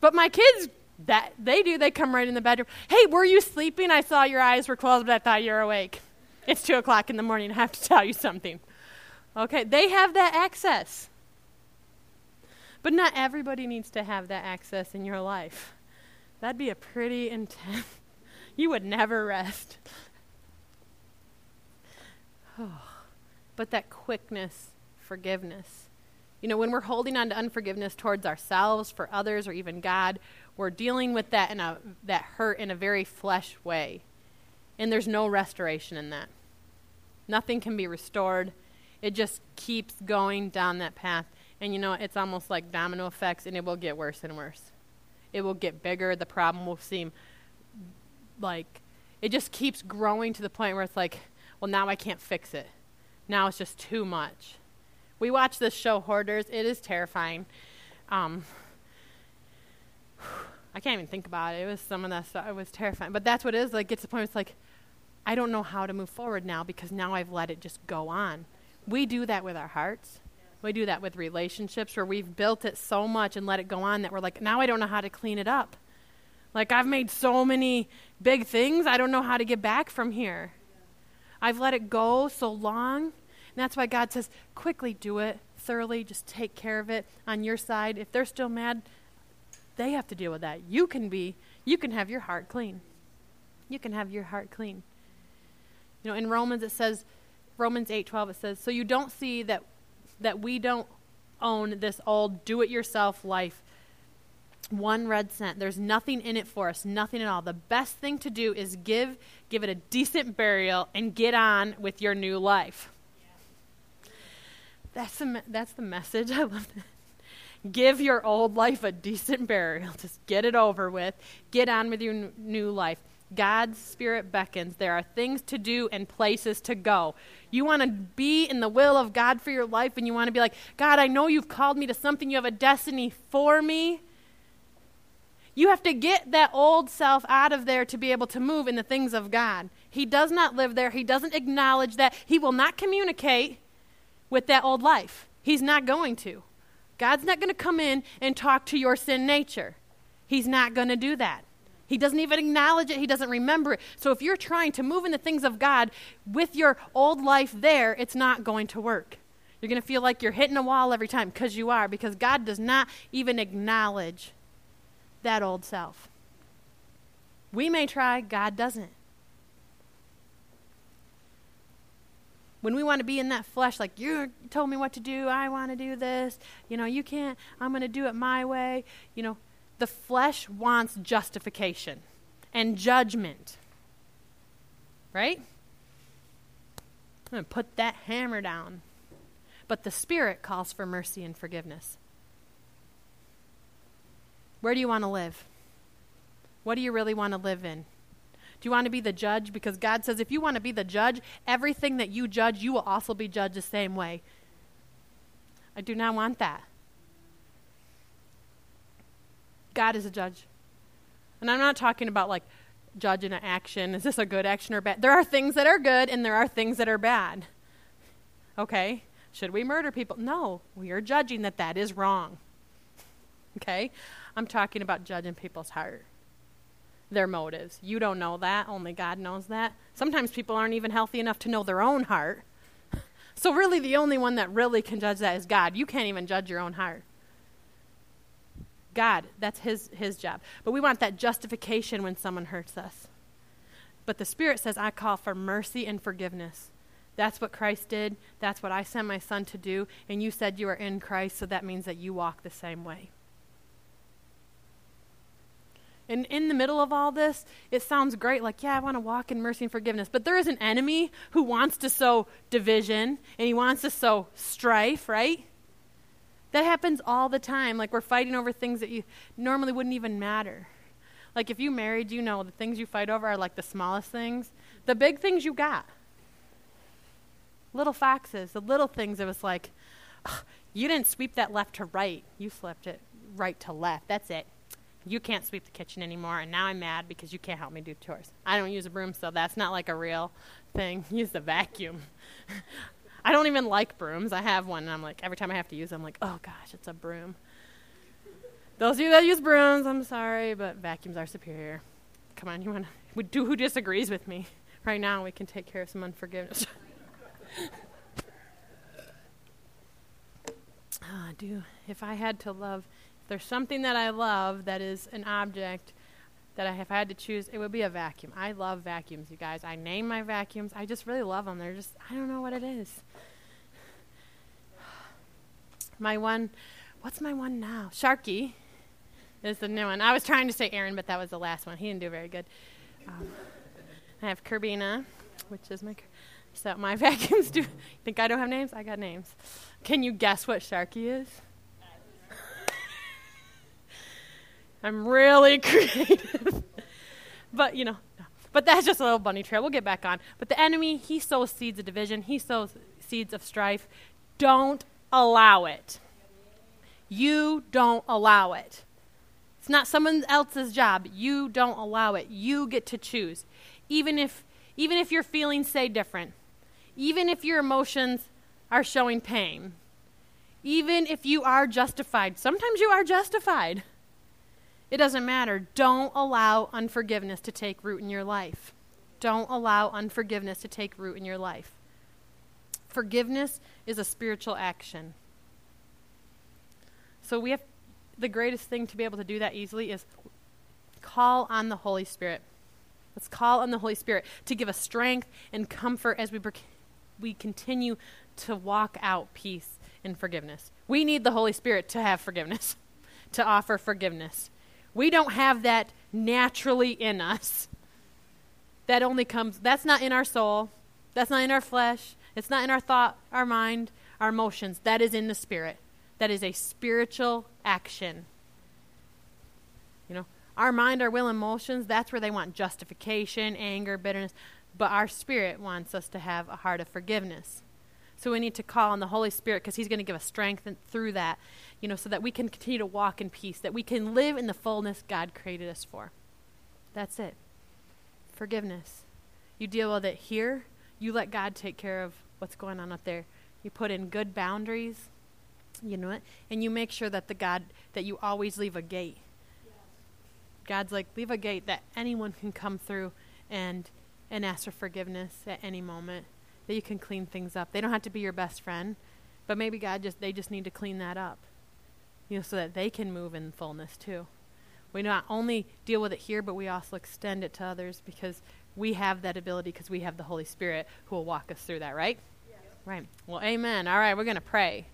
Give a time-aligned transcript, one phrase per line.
[0.00, 0.68] But my kids
[1.06, 1.78] that they do.
[1.78, 2.66] They come right in the bedroom.
[2.88, 3.90] Hey, were you sleeping?
[3.90, 6.00] I saw your eyes were closed, but I thought you were awake.
[6.46, 7.50] It's two o'clock in the morning.
[7.50, 8.60] I have to tell you something.
[9.36, 11.08] Okay, they have that access.
[12.82, 15.74] But not everybody needs to have that access in your life.
[16.40, 17.86] That'd be a pretty intense.
[18.56, 19.78] You would never rest.
[22.58, 22.82] Oh,
[23.56, 25.88] but that quickness, forgiveness.
[26.42, 30.18] You know, when we're holding on to unforgiveness towards ourselves, for others, or even God,
[30.56, 34.02] we're dealing with that in a that hurt in a very flesh way.
[34.78, 36.28] And there's no restoration in that.
[37.28, 38.52] Nothing can be restored.
[39.02, 41.26] It just keeps going down that path.
[41.60, 44.72] And you know, it's almost like domino effects and it will get worse and worse.
[45.32, 46.16] It will get bigger.
[46.16, 47.12] The problem will seem
[48.40, 48.80] like
[49.22, 51.18] it just keeps growing to the point where it's like,
[51.60, 52.66] well, now I can't fix it.
[53.28, 54.56] Now it's just too much.
[55.18, 56.46] We watch this show, Hoarders.
[56.50, 57.46] It is terrifying.
[58.08, 58.44] Um,
[60.74, 61.62] I can't even think about it.
[61.62, 62.46] It was some of that stuff.
[62.48, 63.12] It was terrifying.
[63.12, 63.72] But that's what it is.
[63.72, 64.54] Like, gets to the point where it's like,
[65.26, 68.08] I don't know how to move forward now because now I've let it just go
[68.08, 68.46] on.
[68.86, 70.20] We do that with our hearts.
[70.62, 73.82] We do that with relationships where we've built it so much and let it go
[73.82, 75.76] on that we're like, now I don't know how to clean it up.
[76.52, 77.88] Like, I've made so many
[78.20, 80.52] big things, I don't know how to get back from here.
[81.40, 83.04] I've let it go so long.
[83.04, 87.42] And that's why God says, quickly do it, thoroughly, just take care of it on
[87.44, 87.98] your side.
[87.98, 88.82] If they're still mad,
[89.76, 90.60] they have to deal with that.
[90.68, 92.80] You can be, you can have your heart clean.
[93.68, 94.82] You can have your heart clean.
[96.02, 97.04] You know, in Romans it says,
[97.56, 99.62] Romans 8:12 it says, "So you don't see that
[100.20, 100.86] that we don't
[101.40, 103.62] own this old do-it-yourself life.
[104.68, 105.58] One red cent.
[105.58, 107.40] There's nothing in it for us, nothing at all.
[107.42, 109.18] The best thing to do is give
[109.48, 112.90] give it a decent burial and get on with your new life."
[114.92, 116.30] That's the that's the message.
[116.32, 116.84] I love that.
[117.70, 119.92] Give your old life a decent burial.
[120.00, 121.14] Just get it over with.
[121.50, 122.98] Get on with your n- new life.
[123.34, 124.76] God's Spirit beckons.
[124.76, 127.14] There are things to do and places to go.
[127.50, 130.28] You want to be in the will of God for your life, and you want
[130.28, 132.30] to be like, God, I know you've called me to something.
[132.30, 134.00] You have a destiny for me.
[135.54, 138.66] You have to get that old self out of there to be able to move
[138.66, 139.68] in the things of God.
[139.88, 140.90] He does not live there.
[140.90, 142.14] He doesn't acknowledge that.
[142.24, 143.58] He will not communicate
[144.28, 145.28] with that old life.
[145.42, 146.42] He's not going to.
[147.00, 149.74] God's not going to come in and talk to your sin nature.
[150.26, 151.44] He's not going to do that.
[151.86, 152.98] He doesn't even acknowledge it.
[152.98, 153.80] He doesn't remember it.
[153.96, 155.90] So if you're trying to move in the things of God
[156.30, 159.16] with your old life there, it's not going to work.
[159.60, 162.16] You're going to feel like you're hitting a wall every time because you are, because
[162.16, 164.32] God does not even acknowledge
[165.22, 166.10] that old self.
[167.50, 168.90] We may try, God doesn't.
[172.60, 175.28] When we want to be in that flesh, like you told me what to do,
[175.28, 176.38] I want to do this,
[176.68, 178.84] you know, you can't, I'm going to do it my way,
[179.14, 179.36] you know,
[179.78, 182.00] the flesh wants justification
[182.52, 183.56] and judgment.
[185.12, 185.40] Right?
[186.78, 188.82] I'm going to put that hammer down.
[189.66, 191.96] But the Spirit calls for mercy and forgiveness.
[194.60, 195.44] Where do you want to live?
[196.64, 197.86] What do you really want to live in?
[198.60, 199.52] Do you want to be the judge?
[199.52, 202.72] Because God says if you want to be the judge, everything that you judge, you
[202.72, 204.22] will also be judged the same way.
[205.74, 206.62] I do not want that.
[209.72, 210.44] God is a judge.
[211.40, 212.42] And I'm not talking about like
[212.98, 213.94] judging an action.
[213.94, 215.00] Is this a good action or bad?
[215.00, 217.46] There are things that are good and there are things that are bad.
[218.58, 219.04] Okay?
[219.32, 220.16] Should we murder people?
[220.18, 220.60] No.
[220.74, 222.36] We are judging that that is wrong.
[223.56, 223.90] Okay?
[224.36, 226.04] I'm talking about judging people's heart
[227.10, 227.78] their motives.
[227.82, 229.72] You don't know that, only God knows that.
[229.94, 232.42] Sometimes people aren't even healthy enough to know their own heart.
[233.34, 235.76] So, really, the only one that really can judge that is God.
[235.76, 237.04] You can't even judge your own heart.
[238.92, 240.40] God, that's his, his job.
[240.64, 243.08] But we want that justification when someone hurts us.
[244.04, 246.70] But the Spirit says, I call for mercy and forgiveness.
[247.16, 248.16] That's what Christ did.
[248.40, 249.86] That's what I sent my son to do.
[250.08, 252.84] And you said you are in Christ, so that means that you walk the same
[252.84, 253.10] way.
[256.10, 259.00] And in the middle of all this, it sounds great like, yeah, I want to
[259.00, 260.08] walk in mercy and forgiveness.
[260.10, 264.26] But there is an enemy who wants to sow division and he wants to sow
[264.34, 265.44] strife, right?
[266.50, 267.76] That happens all the time.
[267.76, 269.04] Like we're fighting over things that you
[269.36, 270.66] normally wouldn't even matter.
[271.36, 274.10] Like if you married, you know the things you fight over are like the smallest
[274.10, 274.50] things.
[274.86, 275.86] The big things you got.
[277.72, 279.70] Little foxes, the little things, it was like,
[280.74, 282.24] you didn't sweep that left to right.
[282.36, 283.00] You flipped it
[283.36, 284.08] right to left.
[284.08, 284.44] That's it
[285.06, 287.80] you can't sweep the kitchen anymore, and now I'm mad because you can't help me
[287.80, 288.32] do chores.
[288.44, 290.30] I don't use a broom, so that's not like a real
[290.74, 291.04] thing.
[291.10, 292.02] Use the vacuum.
[293.24, 294.32] I don't even like brooms.
[294.32, 296.18] I have one, and I'm like, every time I have to use them I'm like,
[296.22, 297.34] oh gosh, it's a broom.
[298.78, 301.82] Those of you that use brooms, I'm sorry, but vacuums are superior.
[302.36, 303.22] Come on, you want to?
[303.22, 304.46] Do who disagrees with me?
[304.86, 306.66] Right now, we can take care of some unforgiveness.
[311.02, 312.88] ah, do if I had to love
[313.30, 315.92] there's something that I love that is an object
[316.56, 318.32] that I have had to choose, it would be a vacuum.
[318.36, 319.62] I love vacuums, you guys.
[319.62, 320.72] I name my vacuums.
[320.74, 321.60] I just really love them.
[321.60, 323.02] They're just, I don't know what it is.
[326.00, 326.50] My one,
[327.02, 327.90] what's my one now?
[327.92, 328.54] Sharky
[329.44, 330.00] is the new one.
[330.00, 331.76] I was trying to say Aaron, but that was the last one.
[331.76, 332.46] He didn't do very good.
[333.06, 333.28] Um,
[334.22, 335.04] I have Kerbina,
[335.50, 335.94] which is my.
[336.52, 337.64] So my vacuums do.
[338.04, 338.72] Think I don't have names?
[338.72, 339.36] I got names.
[339.84, 341.28] Can you guess what Sharky is?
[344.82, 346.62] I'm really creative.
[347.52, 347.96] but, you know,
[348.52, 349.62] But that's just a little bunny trail.
[349.62, 350.18] We'll get back on.
[350.38, 353.86] But the enemy, he sows seeds of division, he sows seeds of strife.
[354.38, 356.00] Don't allow it.
[357.08, 358.84] You don't allow it.
[359.58, 361.06] It's not someone else's job.
[361.12, 362.28] You don't allow it.
[362.30, 363.44] You get to choose.
[363.88, 364.44] Even if
[364.76, 366.32] even if your feelings say different.
[366.96, 368.28] Even if your emotions
[368.70, 369.72] are showing pain.
[370.62, 372.38] Even if you are justified.
[372.38, 373.82] Sometimes you are justified.
[374.90, 375.68] It doesn't matter.
[375.74, 378.72] Don't allow unforgiveness to take root in your life.
[379.20, 381.72] Don't allow unforgiveness to take root in your life.
[382.88, 385.14] Forgiveness is a spiritual action.
[387.22, 387.62] So we have
[388.18, 390.04] the greatest thing to be able to do that easily is
[391.00, 392.42] call on the Holy Spirit.
[393.14, 396.40] Let's call on the Holy Spirit to give us strength and comfort as we
[397.20, 397.96] we continue
[398.36, 400.70] to walk out peace and forgiveness.
[400.88, 402.76] We need the Holy Spirit to have forgiveness,
[403.32, 404.50] to offer forgiveness.
[404.94, 407.68] We don't have that naturally in us.
[408.86, 410.70] That only comes, that's not in our soul.
[411.14, 412.14] That's not in our flesh.
[412.36, 414.80] It's not in our thought, our mind, our emotions.
[414.84, 415.76] That is in the Spirit.
[416.18, 418.26] That is a spiritual action.
[420.08, 420.26] You know,
[420.56, 424.34] our mind, our will, and emotions, that's where they want justification, anger, bitterness.
[424.76, 427.62] But our spirit wants us to have a heart of forgiveness.
[428.20, 430.24] So we need to call on the Holy Spirit because He's going to give us
[430.24, 431.38] strength through that,
[431.80, 434.36] you know, so that we can continue to walk in peace, that we can live
[434.36, 436.12] in the fullness God created us for.
[436.92, 437.32] That's it.
[438.30, 439.04] Forgiveness.
[439.58, 440.66] You deal with it here.
[440.98, 443.24] You let God take care of what's going on up there.
[443.62, 445.08] You put in good boundaries,
[445.82, 447.62] you know it, and you make sure that the God
[447.94, 449.16] that you always leave a gate.
[450.66, 453.12] God's like leave a gate that anyone can come through
[453.48, 453.88] and
[454.30, 456.26] and ask for forgiveness at any moment
[456.70, 457.72] that you can clean things up.
[457.72, 458.94] They don't have to be your best friend,
[459.48, 461.38] but maybe God just they just need to clean that up.
[462.28, 464.28] You know, so that they can move in fullness too.
[464.92, 468.40] We not only deal with it here, but we also extend it to others because
[468.76, 471.80] we have that ability because we have the Holy Spirit who will walk us through
[471.80, 472.20] that, right?
[472.48, 472.58] Yes.
[472.84, 473.06] Right.
[473.26, 473.88] Well, amen.
[473.88, 474.86] All right, we're going to pray.